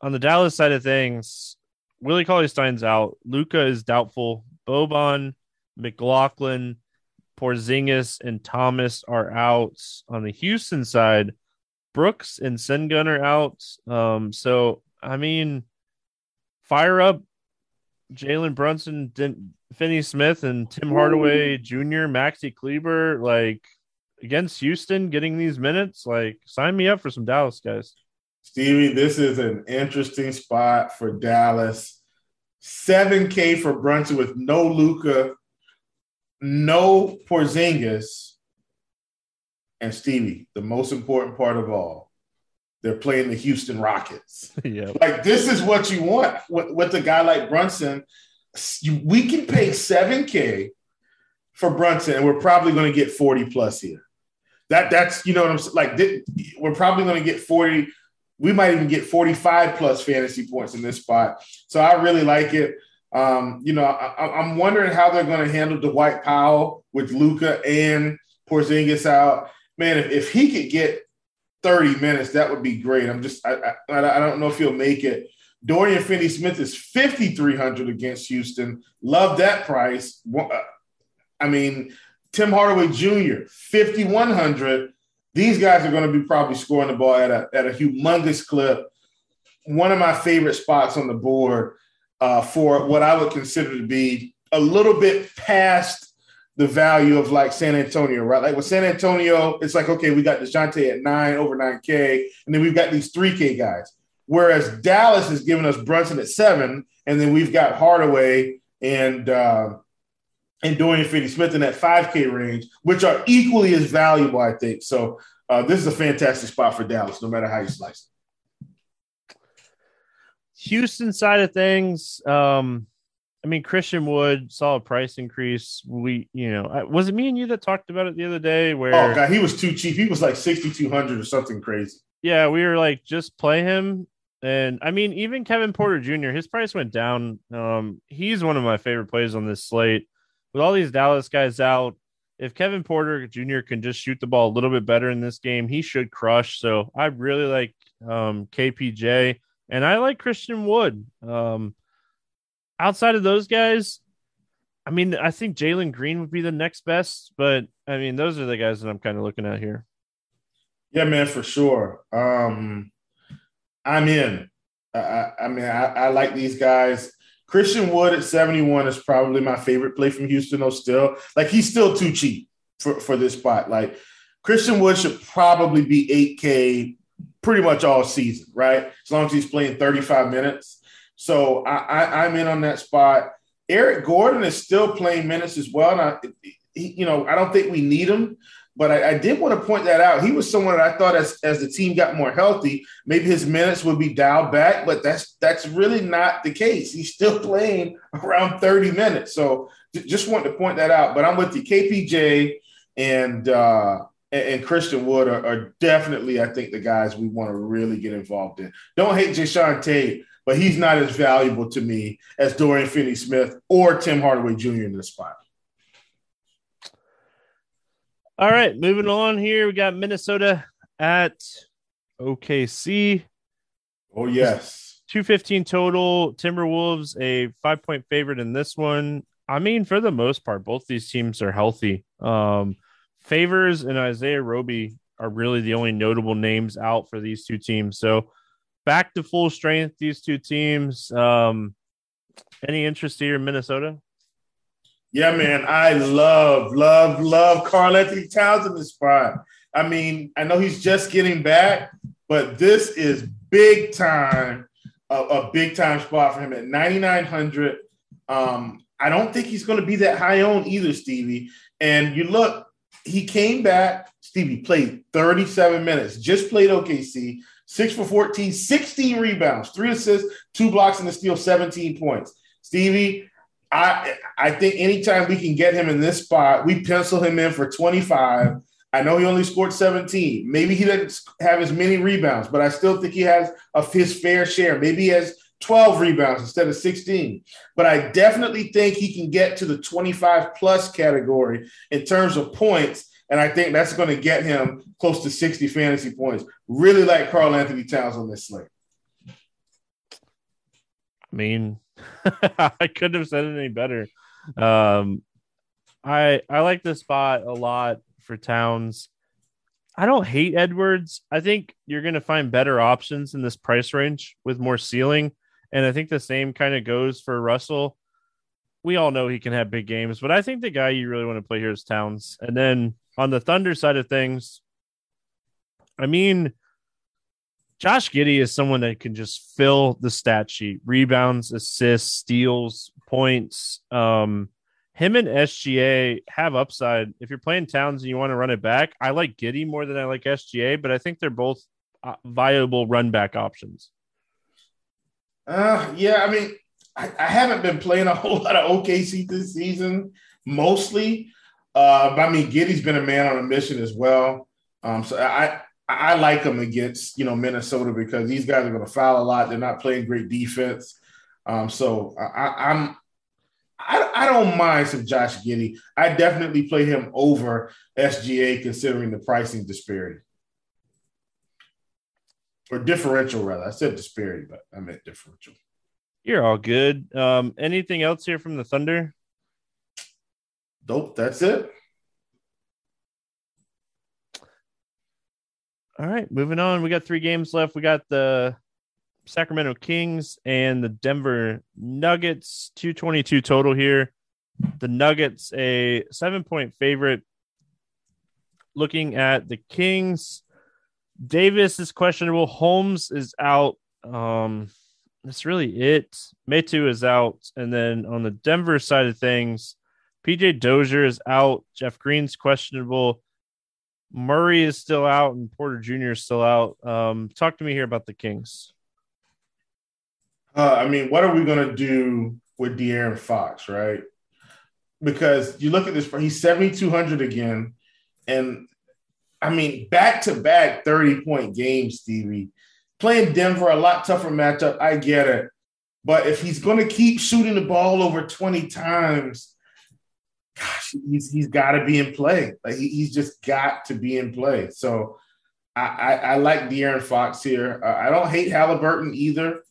[0.00, 1.56] on the Dallas side of things,
[2.00, 3.16] Willie Cauley Stein's out.
[3.24, 4.44] Luka is doubtful.
[4.68, 5.34] Boban,
[5.76, 6.76] McLaughlin,
[7.38, 9.80] Porzingis, and Thomas are out.
[10.08, 11.32] On the Houston side,
[11.94, 13.64] Brooks and Sengun are out.
[13.90, 15.64] Um, so I mean,
[16.64, 17.22] fire up
[18.14, 19.12] Jalen Brunson,
[19.74, 23.62] Finney Smith, and Tim Hardaway Jr., Maxi Kleber, like
[24.22, 26.06] against Houston, getting these minutes.
[26.06, 27.94] Like, sign me up for some Dallas guys.
[28.42, 32.00] Stevie, this is an interesting spot for Dallas.
[32.62, 35.34] 7K for Brunson with no Luka,
[36.40, 38.32] no Porzingis,
[39.80, 42.05] and Stevie, the most important part of all,
[42.82, 44.52] they're playing the Houston Rockets.
[44.64, 44.92] yeah.
[45.00, 48.04] Like this is what you want with, with a guy like Brunson.
[49.04, 50.70] We can pay 7K
[51.52, 54.02] for Brunson, and we're probably going to get 40 plus here.
[54.68, 55.74] That that's you know what I'm saying.
[55.74, 56.24] Like
[56.58, 57.88] we're probably going to get 40.
[58.38, 61.42] We might even get 45 plus fantasy points in this spot.
[61.68, 62.76] So I really like it.
[63.12, 67.64] Um, you know, I, am wondering how they're going to handle Dwight Powell with Luka
[67.66, 68.18] and
[68.50, 69.50] Porzingis out.
[69.78, 71.05] Man, if, if he could get
[71.62, 73.08] 30 minutes, that would be great.
[73.08, 75.28] I'm just, I, I, I don't know if he'll make it.
[75.64, 78.82] Dorian Finney Smith is 5,300 against Houston.
[79.02, 80.20] Love that price.
[80.38, 80.48] Uh,
[81.40, 81.92] I mean,
[82.32, 84.92] Tim Hardaway Jr., 5,100.
[85.34, 88.46] These guys are going to be probably scoring the ball at a, at a humongous
[88.46, 88.86] clip.
[89.64, 91.74] One of my favorite spots on the board
[92.20, 96.05] uh, for what I would consider to be a little bit past
[96.56, 98.42] the value of like San Antonio, right?
[98.42, 102.54] Like with San Antonio, it's like, okay, we got DeJounte at nine, over 9K, and
[102.54, 103.92] then we've got these 3K guys.
[104.26, 109.76] Whereas Dallas is giving us Brunson at seven, and then we've got Hardaway and uh,
[110.62, 114.82] and Dorian Finney Smith in that 5K range, which are equally as valuable, I think.
[114.82, 118.66] So uh, this is a fantastic spot for Dallas, no matter how you slice it.
[120.58, 122.86] Houston side of things, um,
[123.46, 125.80] I mean, Christian Wood saw a price increase.
[125.86, 128.74] We, you know, was it me and you that talked about it the other day?
[128.74, 129.94] Where oh god, he was too cheap.
[129.94, 131.98] He was like sixty two hundred or something crazy.
[132.22, 134.08] Yeah, we were like, just play him.
[134.42, 136.30] And I mean, even Kevin Porter Jr.
[136.30, 137.38] His price went down.
[137.54, 140.08] Um, he's one of my favorite plays on this slate.
[140.52, 141.94] With all these Dallas guys out,
[142.40, 143.60] if Kevin Porter Jr.
[143.60, 146.58] can just shoot the ball a little bit better in this game, he should crush.
[146.58, 151.06] So I really like um, KPJ, and I like Christian Wood.
[151.22, 151.76] Um,
[152.78, 154.00] outside of those guys,
[154.86, 158.38] I mean, I think Jalen Green would be the next best, but I mean, those
[158.38, 159.84] are the guys that I'm kind of looking at here.
[160.92, 162.00] Yeah, man, for sure.
[162.12, 162.90] Um,
[163.84, 164.48] I'm in.
[164.94, 167.12] I, I mean, I, I, like these guys.
[167.46, 171.16] Christian Wood at 71 is probably my favorite play from Houston, though, still.
[171.36, 172.48] Like, he's still too cheap
[172.80, 173.68] for, for this spot.
[173.68, 173.98] Like,
[174.42, 176.96] Christian Wood should probably be 8K
[177.42, 178.86] pretty much all season, right?
[178.86, 180.82] As long as he's playing 35 minutes.
[181.16, 183.32] So I, I, I'm in on that spot.
[183.68, 185.92] Eric Gordon is still playing minutes as well.
[185.92, 186.18] And I,
[186.74, 188.36] he, you know, I don't think we need him,
[188.76, 190.22] but I, I, did want to point that out.
[190.22, 193.46] He was someone that I thought as, as the team got more healthy, maybe his
[193.46, 196.92] minutes would be dialed back, but that's that's really not the case.
[196.92, 199.34] He's still playing around 30 minutes.
[199.34, 201.14] So just wanted to point that out.
[201.14, 201.62] But I'm with you.
[201.62, 202.56] KPJ
[202.96, 207.54] and uh, and, Christian Wood are, are, definitely, I think, the guys we want to
[207.54, 208.72] really get involved in.
[208.96, 213.56] Don't hate Jae'Sean Tate but he's not as valuable to me as Dorian Finney Smith
[213.68, 214.84] or Tim Hardaway Jr.
[214.84, 215.34] in this spot.
[218.38, 219.66] All right, moving on here.
[219.66, 220.64] We got Minnesota
[220.98, 221.42] at
[222.20, 223.24] OKC.
[224.14, 225.02] Oh, yes.
[225.08, 226.34] 215 total.
[226.34, 229.24] Timberwolves, a five point favorite in this one.
[229.48, 232.04] I mean, for the most part, both these teams are healthy.
[232.20, 232.76] Um,
[233.22, 237.98] Favors and Isaiah Roby are really the only notable names out for these two teams.
[237.98, 238.30] So
[238.86, 239.96] back to full strength.
[239.98, 241.12] These two teams.
[241.12, 241.74] Um,
[242.66, 243.98] any interest here in Minnesota?
[245.12, 245.64] Yeah, man.
[245.66, 249.44] I love, love, love Karl-Anthony Towns in spot.
[249.74, 251.90] I mean, I know he's just getting back,
[252.28, 254.68] but this is big time,
[255.10, 257.76] a, a big time spot for him at 9,900.
[258.28, 261.50] Um, I don't think he's going to be that high on either, Stevie.
[261.80, 262.66] And you look,
[263.04, 264.12] he came back.
[264.20, 270.70] Stevie played 37 minutes, just played OKC, six for 14, 16 rebounds, three assists, two
[270.70, 272.32] blocks, and a steal, 17 points.
[272.62, 273.28] Stevie,
[273.70, 277.52] I I think anytime we can get him in this spot, we pencil him in
[277.52, 278.56] for 25.
[278.92, 280.50] I know he only scored 17.
[280.50, 284.20] Maybe he didn't have as many rebounds, but I still think he has of his
[284.20, 284.78] fair share.
[284.78, 287.42] Maybe he has 12 rebounds instead of 16.
[287.74, 292.52] But I definitely think he can get to the 25 plus category in terms of
[292.52, 296.44] points And I think that's going to get him close to 60 fantasy points.
[296.68, 298.68] Really like Karl-Anthony Towns on this slate.
[299.28, 299.32] I
[301.32, 301.78] mean,
[302.58, 304.06] I couldn't have said it any better.
[304.56, 305.22] Um,
[306.04, 309.08] I I like this spot a lot for Towns.
[309.98, 311.22] I don't hate Edwards.
[311.32, 315.32] I think you're going to find better options in this price range with more ceiling.
[315.72, 317.96] And I think the same kind of goes for Russell.
[318.82, 321.24] We all know he can have big games, but I think the guy you really
[321.24, 322.36] want to play here is Towns.
[322.40, 324.60] And then on the Thunder side of things,
[325.98, 326.52] I mean,
[327.78, 333.80] Josh Giddey is someone that can just fill the stat sheet rebounds, assists, steals, points.
[333.90, 334.48] Um,
[334.94, 337.12] him and SGA have upside.
[337.20, 339.84] If you're playing Towns and you want to run it back, I like Giddey more
[339.84, 341.62] than I like SGA, but I think they're both
[342.02, 343.90] uh, viable run back options.
[345.46, 346.52] Uh, yeah, I mean,
[346.96, 350.12] I, I, haven't been playing a whole lot of OKC this season,
[350.44, 351.30] mostly.
[351.76, 354.48] Uh, but I mean, Giddey's been a man on a mission as well.
[354.82, 358.84] Um, so I I like him against you know Minnesota because these guys are going
[358.84, 359.50] to foul a lot.
[359.50, 360.98] They're not playing great defense.
[361.44, 362.96] Um, so I, I'm
[363.78, 365.76] I, I don't mind some Josh Giddey.
[365.98, 370.20] I definitely play him over SGA considering the pricing disparity.
[372.70, 373.64] Or differential, rather.
[373.64, 375.52] I said disparity, but I meant differential.
[376.24, 377.14] You're all good.
[377.14, 379.14] Um, anything else here from the Thunder?
[380.88, 381.70] Nope, that's it.
[385.98, 386.82] All right, moving on.
[386.82, 387.74] We got three games left.
[387.74, 388.56] We got the
[389.24, 392.70] Sacramento Kings and the Denver Nuggets.
[392.76, 394.12] 222 total here.
[394.78, 397.22] The Nuggets, a seven point favorite.
[398.74, 400.42] Looking at the Kings,
[401.24, 402.46] Davis is questionable.
[402.46, 403.76] Holmes is out.
[404.04, 404.68] Um,
[405.24, 406.14] that's really it.
[406.48, 407.38] Metu is out.
[407.56, 409.75] And then on the Denver side of things,
[410.26, 411.64] PJ Dozier is out.
[411.74, 413.22] Jeff Green's questionable.
[414.12, 416.12] Murray is still out and Porter Jr.
[416.12, 416.76] is still out.
[416.84, 418.72] Um, talk to me here about the Kings.
[420.54, 424.02] Uh, I mean, what are we going to do with De'Aaron Fox, right?
[425.02, 427.74] Because you look at this, he's 7,200 again.
[428.26, 428.66] And
[429.40, 432.48] I mean, back to back 30 point games, Stevie.
[432.98, 434.80] Playing Denver, a lot tougher matchup.
[434.80, 435.50] I get it.
[436.04, 439.55] But if he's going to keep shooting the ball over 20 times,
[440.58, 442.54] gosh, he's he's got to be in play.
[442.64, 444.70] Like he, he's just got to be in play.
[444.70, 445.18] So
[445.74, 447.80] I, I, I like De'Aaron Fox here.
[447.84, 449.62] Uh, I don't hate Halliburton either.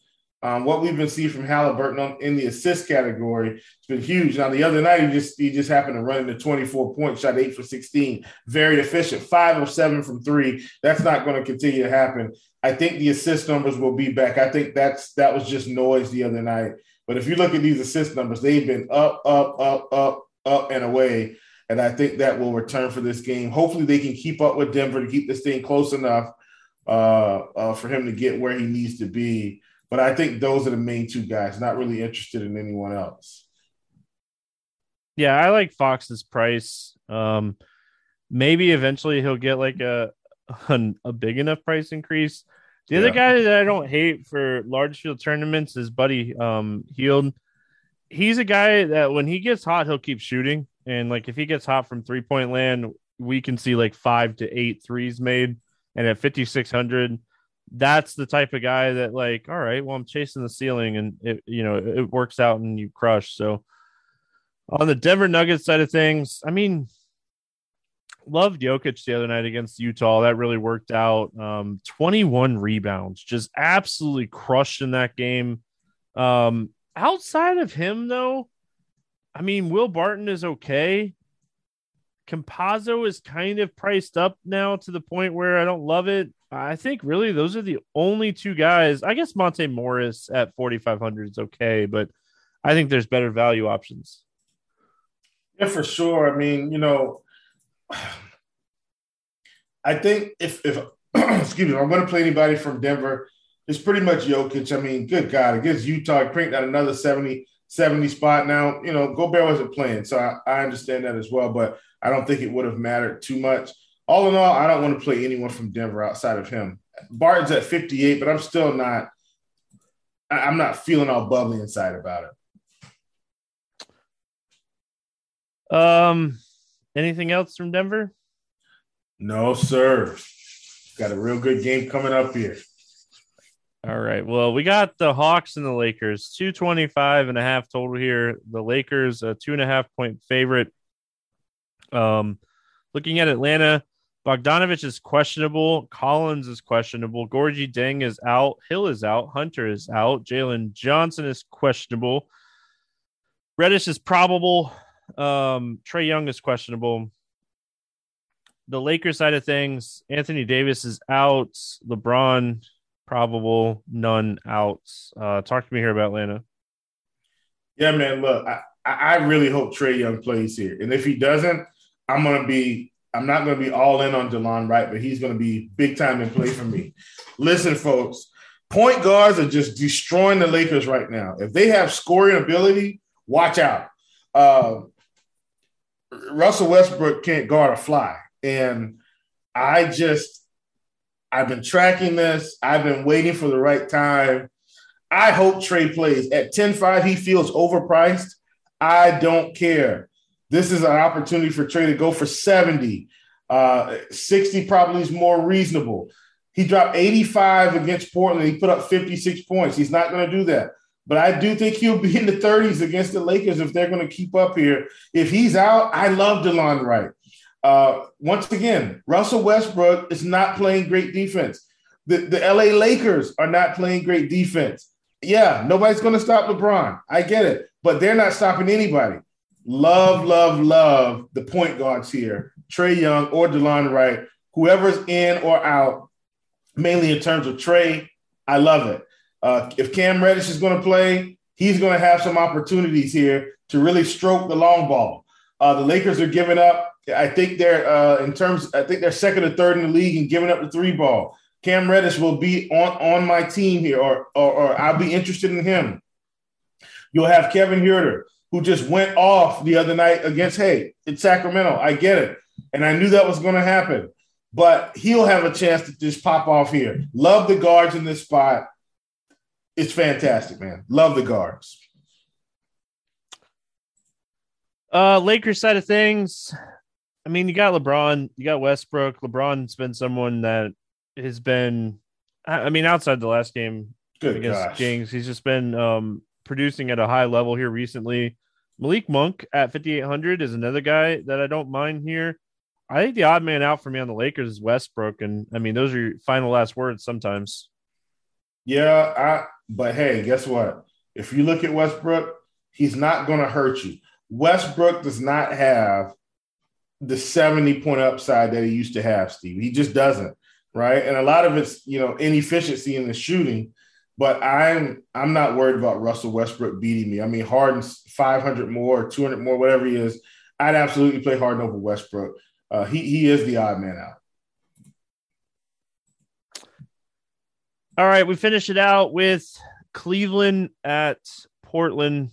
[0.43, 4.37] Um, what we've been seeing from Halliburton on, in the assist category it's been huge.
[4.37, 7.39] Now the other night he just he just happened to run into 24 points, shot
[7.39, 10.67] eight for 16, very efficient, five of seven from three.
[10.83, 12.33] That's not going to continue to happen.
[12.61, 14.37] I think the assist numbers will be back.
[14.37, 16.73] I think that's that was just noise the other night.
[17.07, 20.71] But if you look at these assist numbers, they've been up, up, up, up, up
[20.71, 21.37] and away.
[21.69, 23.49] And I think that will return for this game.
[23.49, 26.31] Hopefully, they can keep up with Denver to keep this thing close enough
[26.87, 29.61] uh, uh, for him to get where he needs to be.
[29.89, 31.59] But I think those are the main two guys.
[31.59, 33.47] Not really interested in anyone else.
[35.15, 36.97] Yeah, I like Fox's price.
[37.09, 37.55] Um,
[38.29, 40.11] maybe eventually he'll get like a
[40.69, 42.43] a, a big enough price increase.
[42.87, 43.01] The yeah.
[43.01, 47.33] other guy that I don't hate for large field tournaments is Buddy um, Hield
[48.15, 50.67] he's a guy that when he gets hot, he'll keep shooting.
[50.85, 54.37] And like if he gets hot from three point land, we can see like five
[54.37, 55.57] to eight threes made.
[55.95, 57.19] And at 5,600,
[57.71, 61.13] that's the type of guy that like, all right, well, I'm chasing the ceiling and
[61.21, 63.35] it, you know, it works out and you crush.
[63.35, 63.63] So
[64.69, 66.87] on the Denver Nuggets side of things, I mean,
[68.27, 70.21] loved Jokic the other night against Utah.
[70.21, 71.37] That really worked out.
[71.39, 75.61] Um, 21 rebounds, just absolutely crushed in that game.
[76.15, 78.49] Um, outside of him, though,
[79.33, 81.13] I mean, Will Barton is okay.
[82.27, 86.33] Campazzo is kind of priced up now to the point where I don't love it.
[86.51, 89.03] I think really those are the only two guys.
[89.03, 92.09] I guess Monte Morris at 4,500 is okay, but
[92.63, 94.23] I think there's better value options.
[95.59, 96.33] Yeah, for sure.
[96.33, 97.21] I mean, you know,
[99.83, 103.29] I think if, if excuse me, I'm going to play anybody from Denver,
[103.67, 104.75] it's pretty much Jokic.
[104.75, 108.47] I mean, good God, against Utah, cranked out another 70, 70 spot.
[108.47, 112.09] Now, you know, Gobert wasn't playing, so I, I understand that as well, but I
[112.09, 113.71] don't think it would have mattered too much.
[114.07, 116.79] All in all, I don't want to play anyone from Denver outside of him.
[117.09, 119.09] Barton's at 58, but I'm still not,
[120.29, 122.29] I'm not feeling all bubbly inside about it.
[125.75, 126.37] Um,
[126.95, 128.13] anything else from Denver?
[129.19, 130.15] No, sir.
[130.97, 132.57] Got a real good game coming up here.
[133.87, 134.25] All right.
[134.25, 138.39] Well, we got the Hawks and the Lakers, 225 and a half total here.
[138.49, 140.73] The Lakers, a two and a half point favorite.
[141.91, 142.39] Um,
[142.95, 143.83] Looking at Atlanta,
[144.25, 145.87] Bogdanovic is questionable.
[145.87, 147.27] Collins is questionable.
[147.27, 148.55] Gorgui Dieng is out.
[148.69, 149.31] Hill is out.
[149.33, 150.23] Hunter is out.
[150.23, 152.29] Jalen Johnson is questionable.
[153.57, 154.71] Reddish is probable.
[155.17, 157.11] Um, Trae Young is questionable.
[158.69, 161.51] The Lakers side of things, Anthony Davis is out.
[161.85, 162.65] LeBron
[163.05, 165.13] probable, none outs.
[165.19, 166.43] Uh, talk to me here about Atlanta.
[167.77, 168.21] Yeah, man.
[168.21, 171.65] Look, I, I really hope Trae Young plays here, and if he doesn't,
[172.07, 172.91] I'm gonna be.
[173.13, 176.21] I'm not gonna be all in on Delon Wright, but he's gonna be big time
[176.21, 176.93] in play for me.
[177.37, 178.29] Listen, folks,
[178.69, 181.35] point guards are just destroying the Lakers right now.
[181.39, 183.87] If they have scoring ability, watch out.
[184.33, 184.81] Uh,
[186.31, 188.99] Russell Westbrook can't guard a fly, and
[189.53, 190.44] I just
[191.35, 192.57] I've been tracking this.
[192.63, 194.49] I've been waiting for the right time.
[195.11, 196.31] I hope Trae plays.
[196.31, 198.35] At 10 5, he feels overpriced.
[198.79, 200.07] I don't care.
[200.49, 203.09] This is an opportunity for Trae to go for 70.
[203.49, 206.07] Uh, 60 probably is more reasonable.
[206.53, 208.47] He dropped 85 against Portland.
[208.47, 209.75] He put up 56 points.
[209.75, 210.71] He's not going to do that.
[211.05, 214.07] But I do think he'll be in the 30s against the Lakers if they're going
[214.07, 214.87] to keep up here.
[215.13, 217.11] If he's out, I love Delon Wright.
[217.65, 221.65] Uh, once again, Russell Westbrook is not playing great defense.
[222.05, 224.91] The, the LA Lakers are not playing great defense.
[225.23, 227.01] Yeah, nobody's going to stop LeBron.
[227.09, 229.17] I get it, but they're not stopping anybody.
[229.65, 235.57] Love, love, love the point guards here Trae Young or Delon Wright, whoever's in or
[235.65, 236.09] out,
[236.75, 238.11] mainly in terms of Trey.
[238.47, 239.03] I love it.
[239.41, 243.55] Uh, if Cam Reddish is going to play, he's going to have some opportunities here
[243.69, 245.25] to really stroke the long ball.
[245.59, 248.73] Uh, the Lakers are giving up I think they're uh, in terms.
[248.73, 251.37] I think they're second or third in the league and giving up the three ball.
[251.63, 255.51] Cam Reddish will be on on my team here, or or, or I'll be interested
[255.51, 256.01] in him.
[257.11, 261.77] You'll have Kevin Huerter, who just went off the other night against Hey it's Sacramento.
[261.77, 262.37] I get it,
[262.73, 264.09] and I knew that was going to happen,
[264.53, 267.03] but he'll have a chance to just pop off here.
[267.13, 268.67] Love the guards in this spot.
[269.75, 270.85] It's fantastic, man.
[270.89, 271.79] Love the guards.
[274.93, 276.53] Uh, Lakers side of things,
[277.25, 279.21] I mean, you got LeBron, you got Westbrook.
[279.21, 280.73] LeBron's been someone that
[281.17, 281.99] has been,
[282.45, 284.77] I mean, outside the last game Good against gosh.
[284.77, 288.37] Kings, he's just been um, producing at a high level here recently.
[288.77, 292.39] Malik Monk at 5,800 is another guy that I don't mind here.
[292.89, 295.59] I think the odd man out for me on the Lakers is Westbrook, and I
[295.59, 297.69] mean, those are your final last words sometimes.
[298.65, 299.45] Yeah, I.
[299.67, 300.85] But hey, guess what?
[301.15, 302.35] If you look at Westbrook,
[302.71, 303.97] he's not going to hurt you.
[304.29, 306.13] Westbrook does not have
[307.01, 309.61] the 70 point upside that he used to have, Steve.
[309.61, 310.37] He just doesn't,
[310.73, 311.03] right?
[311.05, 313.73] And a lot of it's, you know, inefficiency in the shooting.
[314.17, 317.21] But I'm I'm not worried about Russell Westbrook beating me.
[317.21, 320.21] I mean, Harden's 500 more, 200 more, whatever he is.
[320.57, 322.37] I'd absolutely play Harden over Westbrook.
[322.71, 324.15] Uh, he he is the odd man out.
[327.97, 329.45] All right, we finish it out with
[329.93, 331.19] Cleveland at
[331.63, 332.31] Portland.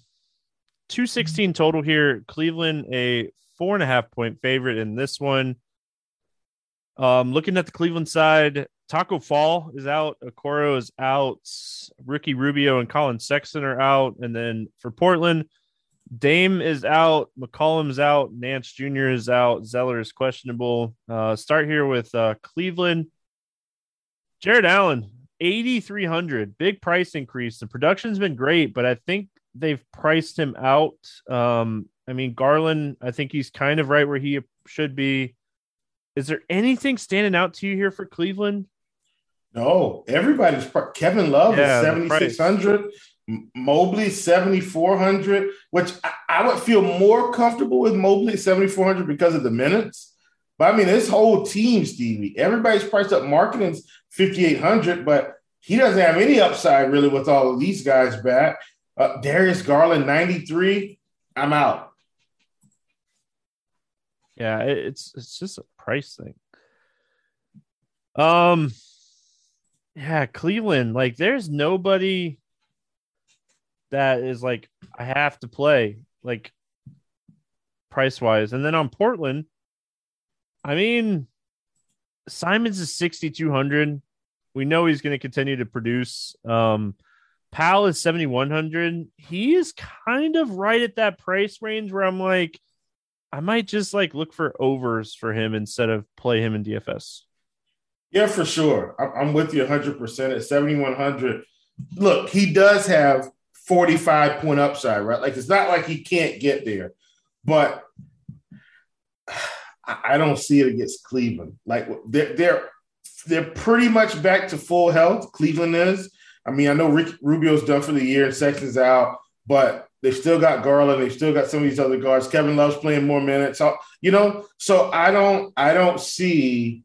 [0.89, 2.25] 216 total here.
[2.27, 3.31] Cleveland a
[3.63, 5.55] four and a half point favorite in this one.
[6.97, 11.39] Um, looking at the Cleveland side, Taco Fall is out, Okoro is out,
[12.05, 15.45] Ricky Rubio and Collin Sexton are out, and then for Portland,
[16.19, 19.11] Dame is out, McCollum's out, Nance Jr.
[19.11, 20.97] is out, Zeller is questionable.
[21.09, 23.13] Uh, start here with uh, Cleveland.
[24.41, 25.09] Jarrett Allen,
[25.39, 27.61] 8,300, big price increase.
[27.61, 30.99] The production's been great, but I think they've priced him out.
[31.31, 35.35] Um, I mean, Garland, I think he's kind of right where he should be.
[36.17, 38.67] Is there anything standing out to you here for Cleveland?
[39.55, 42.91] No, everybody's Kevin Love yeah, is 7,600.
[43.55, 49.51] Mobley 7,400, which I, I, would feel more comfortable with Mobley 7,400 because of the
[49.51, 50.15] minutes.
[50.59, 53.23] But I mean, this whole team, Stevie, everybody's priced up.
[53.23, 58.59] Markkanen's 5,800, but he doesn't have any upside really with all of these guys back.
[58.97, 60.99] Uh, Darius Garland 93.
[61.37, 61.92] I'm out.
[64.43, 66.35] Yeah, it's it's just a price thing.
[68.17, 68.73] Um,
[69.95, 70.95] yeah, Cleveland.
[70.95, 72.41] Like, there's nobody
[73.93, 74.69] that is like
[74.99, 76.51] I have to play like
[77.89, 79.45] price wise, and then on Portland,
[80.65, 81.29] I mean,
[82.29, 84.03] Simons is sixty two hundred.
[84.55, 86.35] We know he's going to continue to produce.
[86.45, 86.97] Um,
[87.53, 89.07] Powell is seventy one hundred.
[89.17, 92.59] He is kind of right at that price range where I'm like
[93.33, 97.23] I might just like look for overs for him instead of play him in DFS.
[98.11, 98.95] Yeah, for sure.
[99.01, 101.45] I'm with you 100% at 7,100.
[101.97, 103.31] Look, he does have
[103.67, 105.21] 45 point upside, right?
[105.21, 106.93] Like it's not like he can't get there,
[107.45, 107.85] but
[109.87, 111.59] I, don't see it against Cleveland.
[111.67, 112.69] Like they're they're
[113.27, 115.33] they're pretty much back to full health.
[115.33, 116.13] Cleveland is.
[116.47, 120.41] I mean, I know Rick Rubio's done for the year Sexton's out, but they've still
[120.41, 121.03] got Garland.
[121.03, 122.29] They've still got some of these other guards.
[122.29, 123.59] Kevin Love's playing more minutes.
[123.59, 126.85] So, you know, so I don't I don't see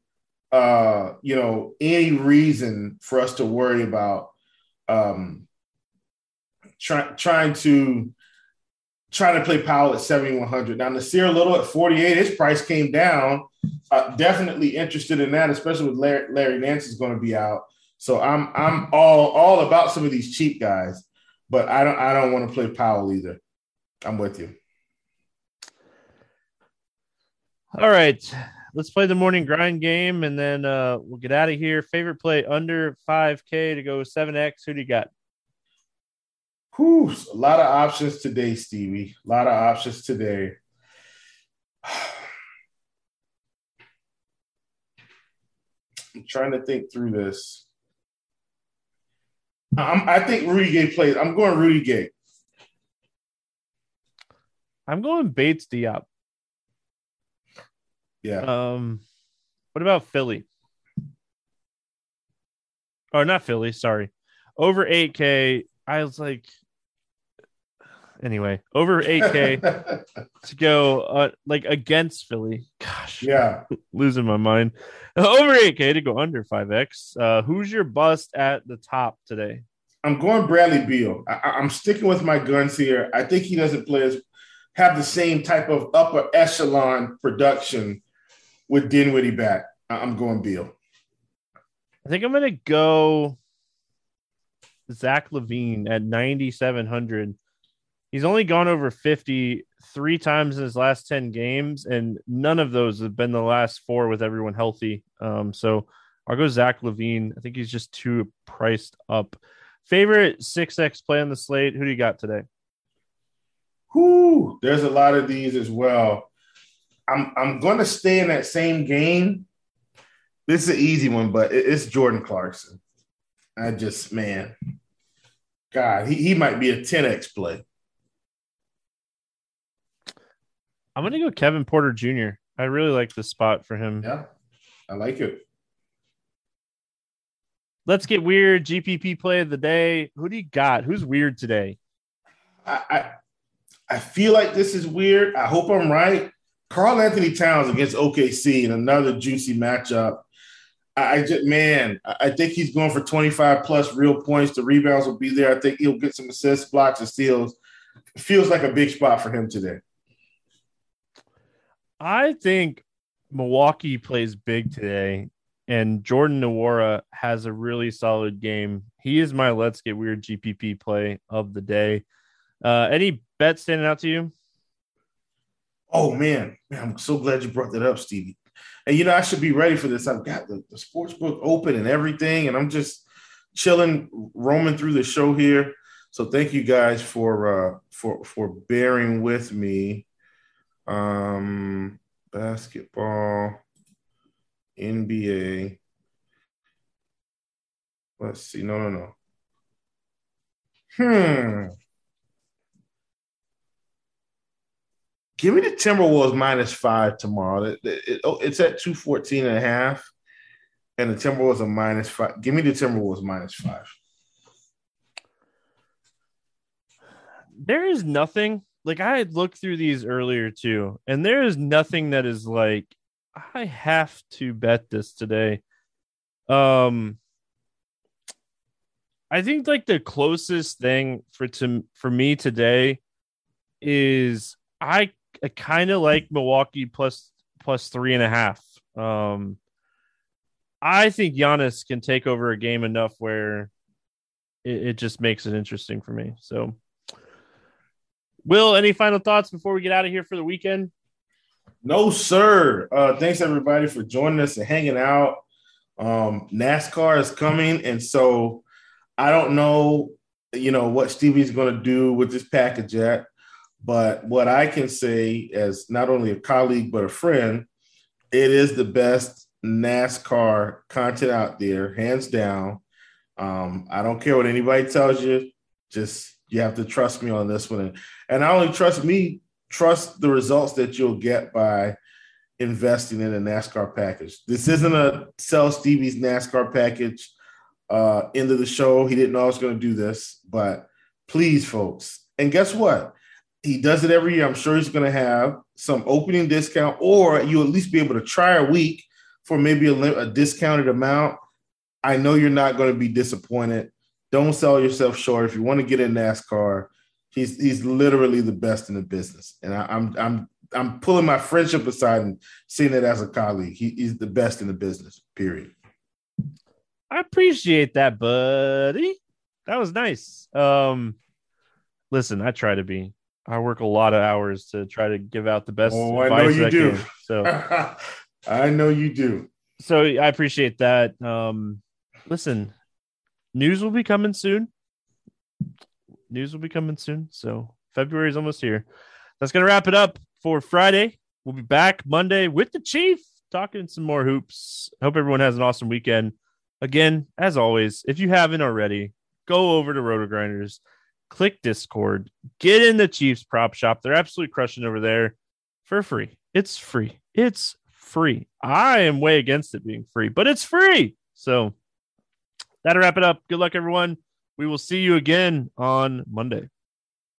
[0.52, 4.30] uh, you know, any reason for us to worry about
[4.88, 5.48] um
[6.80, 8.14] try, trying to
[9.12, 10.78] trying to play Powell at 7,100.
[10.78, 13.44] Now, Nassir Little at 48, his price came down.
[13.90, 17.64] Uh, definitely interested in that, especially with Larry, Larry Nance is going to be out.
[17.98, 21.04] So I'm I'm all all about some of these cheap guys,
[21.50, 23.40] but I don't I don't want to play Powell either.
[24.06, 24.56] I'm with you.
[27.78, 28.24] All right.
[28.74, 31.82] Let's play the morning grind game and then uh, we'll get out of here.
[31.82, 34.52] Favorite play under 5K to go 7X.
[34.66, 35.10] Who do you got?
[36.76, 39.16] Whew, a lot of options today, Stevie.
[39.26, 40.54] A lot of options today.
[46.16, 47.67] I'm trying to think through this.
[49.78, 51.16] I'm, i think Rudy Gay plays.
[51.16, 52.10] I'm going Rudy Gay.
[54.88, 56.04] I'm going Bates-Diop.
[58.24, 58.40] Yeah.
[58.40, 59.02] Um,
[59.74, 60.44] what about Philly?
[63.14, 63.72] Oh, not Philly.
[63.72, 64.10] Sorry.
[64.58, 65.66] Over 8K.
[65.86, 66.46] I was like,
[68.24, 70.06] anyway, over 8K
[70.44, 72.66] to go uh, like against Philly.
[72.80, 73.64] Gosh, yeah,
[73.94, 74.72] losing my mind.
[75.18, 77.18] Over 8K to go under 5X.
[77.20, 79.64] Uh, who's your bust at the top today?
[80.04, 81.24] I'm going Bradley Beal.
[81.28, 83.10] I- am sticking with my guns here.
[83.16, 84.22] I think he doesn't play as
[84.76, 88.04] have the same type of upper echelon production
[88.70, 89.66] with Dinwiddie back.
[89.90, 90.72] I'm going Beal.
[92.06, 93.40] I think I'm going to go
[94.92, 97.36] Zach LaVine at 9,700
[98.12, 102.72] he's only gone over 50 three times in his last 10 games, and none of
[102.72, 105.04] those have been the last four with everyone healthy.
[105.22, 105.88] Um, so
[106.28, 107.34] I'll go Zach LaVine.
[107.38, 109.36] I think he's just too priced up.
[109.86, 111.76] Favorite 6X play on the slate?
[111.76, 112.44] Who do you got today?
[113.94, 116.30] Whoo, there's a lot of these as well.
[117.08, 119.46] I'm I'm to stay in that same game.
[120.46, 122.82] This is an easy one, but it's Jordan Clarkson.
[123.58, 124.56] I just, man,
[125.74, 127.66] God, he, he might be a 10X play.
[130.98, 132.40] I'm gonna go Kevin Porter Jr.
[132.58, 134.02] I really like this spot for him.
[134.04, 134.24] Yeah,
[134.90, 135.42] I like it.
[137.86, 138.66] Let's get weird.
[138.66, 140.10] GPP play of the day.
[140.16, 140.86] Who do you got?
[140.86, 141.78] Who's weird today?
[142.66, 143.12] I I,
[143.88, 145.36] I feel like this is weird.
[145.36, 146.32] I hope I'm right.
[146.72, 150.22] Karl-Anthony Towns against OKC in another juicy matchup.
[150.96, 154.56] I just man, I think he's going for 25 plus real points.
[154.56, 155.56] The rebounds will be there.
[155.56, 157.56] I think he'll get some assists, blocks, and steals.
[158.18, 159.78] Feels like a big spot for him today.
[162.00, 162.84] I think
[163.32, 165.30] Milwaukee plays big today,
[165.68, 168.84] and Jordan Nwora has a really solid game.
[169.02, 172.06] He is my let's get weird GPP play of the day.
[172.64, 174.32] Uh, any bets standing out to you?
[175.92, 178.38] Oh man, man, I'm so glad you brought that up, Stevie.
[178.86, 180.08] And you know, I should be ready for this.
[180.08, 183.06] I've got the, the sports book open and everything, and I'm just
[183.56, 185.74] chilling, roaming through the show here.
[186.12, 190.07] So thank you guys for uh, for for bearing with me.
[190.88, 192.00] Um,
[192.32, 193.62] basketball,
[194.80, 195.80] NBA.
[198.20, 198.64] Let's see.
[198.64, 199.16] No, no, no.
[200.98, 201.68] Hmm.
[205.38, 207.64] Give me the Timberwolves minus five tomorrow.
[207.64, 210.10] It, it, it, oh, it's at 214 and a half,
[210.98, 212.42] and the Timberwolves are minus five.
[212.42, 213.88] Give me the Timberwolves minus five.
[217.56, 222.12] There is nothing like I had looked through these earlier too, and there is nothing
[222.12, 222.86] that is like
[223.54, 225.62] I have to bet this today.
[226.48, 227.18] Um
[229.30, 233.02] I think like the closest thing for to for me today
[233.82, 235.12] is I,
[235.44, 237.30] I kind of like Milwaukee plus
[237.60, 238.64] plus three and a half.
[238.96, 239.58] Um
[240.82, 243.70] I think Giannis can take over a game enough where
[244.64, 246.36] it, it just makes it interesting for me.
[246.40, 246.78] So
[248.48, 250.92] Will, any final thoughts before we get out of here for the weekend?
[251.84, 252.88] No, sir.
[252.90, 255.36] Uh, thanks everybody for joining us and hanging out.
[256.00, 258.64] Um, NASCAR is coming, and so
[259.18, 260.12] I don't know,
[260.54, 263.26] you know, what Stevie's going to do with this package yet.
[263.84, 267.66] But what I can say, as not only a colleague but a friend,
[268.32, 272.80] it is the best NASCAR content out there, hands down.
[273.38, 275.52] Um, I don't care what anybody tells you.
[275.92, 277.82] Just you have to trust me on this one.
[277.82, 277.98] And,
[278.30, 281.98] and not only trust me, trust the results that you'll get by
[282.60, 284.38] investing in a NASCAR package.
[284.48, 287.32] This isn't a sell Stevie's NASCAR package.
[287.90, 289.08] Uh, end of the show.
[289.08, 290.88] He didn't know I was going to do this, but
[291.28, 292.26] please, folks.
[292.38, 293.14] And guess what?
[293.64, 294.46] He does it every year.
[294.46, 298.16] I'm sure he's going to have some opening discount, or you'll at least be able
[298.16, 299.04] to try a week
[299.46, 301.38] for maybe a, a discounted amount.
[302.04, 303.92] I know you're not going to be disappointed.
[304.32, 305.46] Don't sell yourself short.
[305.46, 306.88] If you want to get in NASCAR,
[307.30, 311.38] he's he's literally the best in the business, and I, I'm I'm I'm pulling my
[311.38, 313.74] friendship aside and seeing it as a colleague.
[313.74, 315.22] He, he's the best in the business.
[315.36, 315.72] Period.
[317.10, 319.16] I appreciate that, buddy.
[319.66, 320.50] That was nice.
[320.54, 321.16] Um,
[322.12, 323.14] listen, I try to be.
[323.48, 325.96] I work a lot of hours to try to give out the best.
[325.96, 326.92] Oh, I know you do.
[326.92, 327.96] Can, so
[328.48, 329.50] I know you do.
[329.80, 331.22] So I appreciate that.
[331.22, 331.82] Um,
[332.28, 332.74] listen,
[333.58, 334.68] news will be coming soon.
[336.30, 337.30] News will be coming soon.
[337.32, 338.86] So February is almost here.
[339.40, 341.18] That's gonna wrap it up for Friday.
[341.44, 343.20] We'll be back Monday with the Chief
[343.52, 344.92] talking some more hoops.
[345.02, 346.34] Hope everyone has an awesome weekend.
[346.82, 349.14] Again, as always, if you haven't already,
[349.48, 350.80] go over to RotoGrinders,
[351.30, 352.30] click Discord,
[352.60, 354.02] get in the Chiefs prop shop.
[354.02, 355.36] They're absolutely crushing over there
[355.86, 356.38] for free.
[356.54, 357.18] It's free.
[357.34, 358.48] It's free.
[358.62, 361.16] I am way against it being free, but it's free.
[361.34, 361.74] So
[362.88, 363.42] that'll wrap it up.
[363.50, 364.18] Good luck, everyone.
[364.58, 366.70] We will see you again on Monday.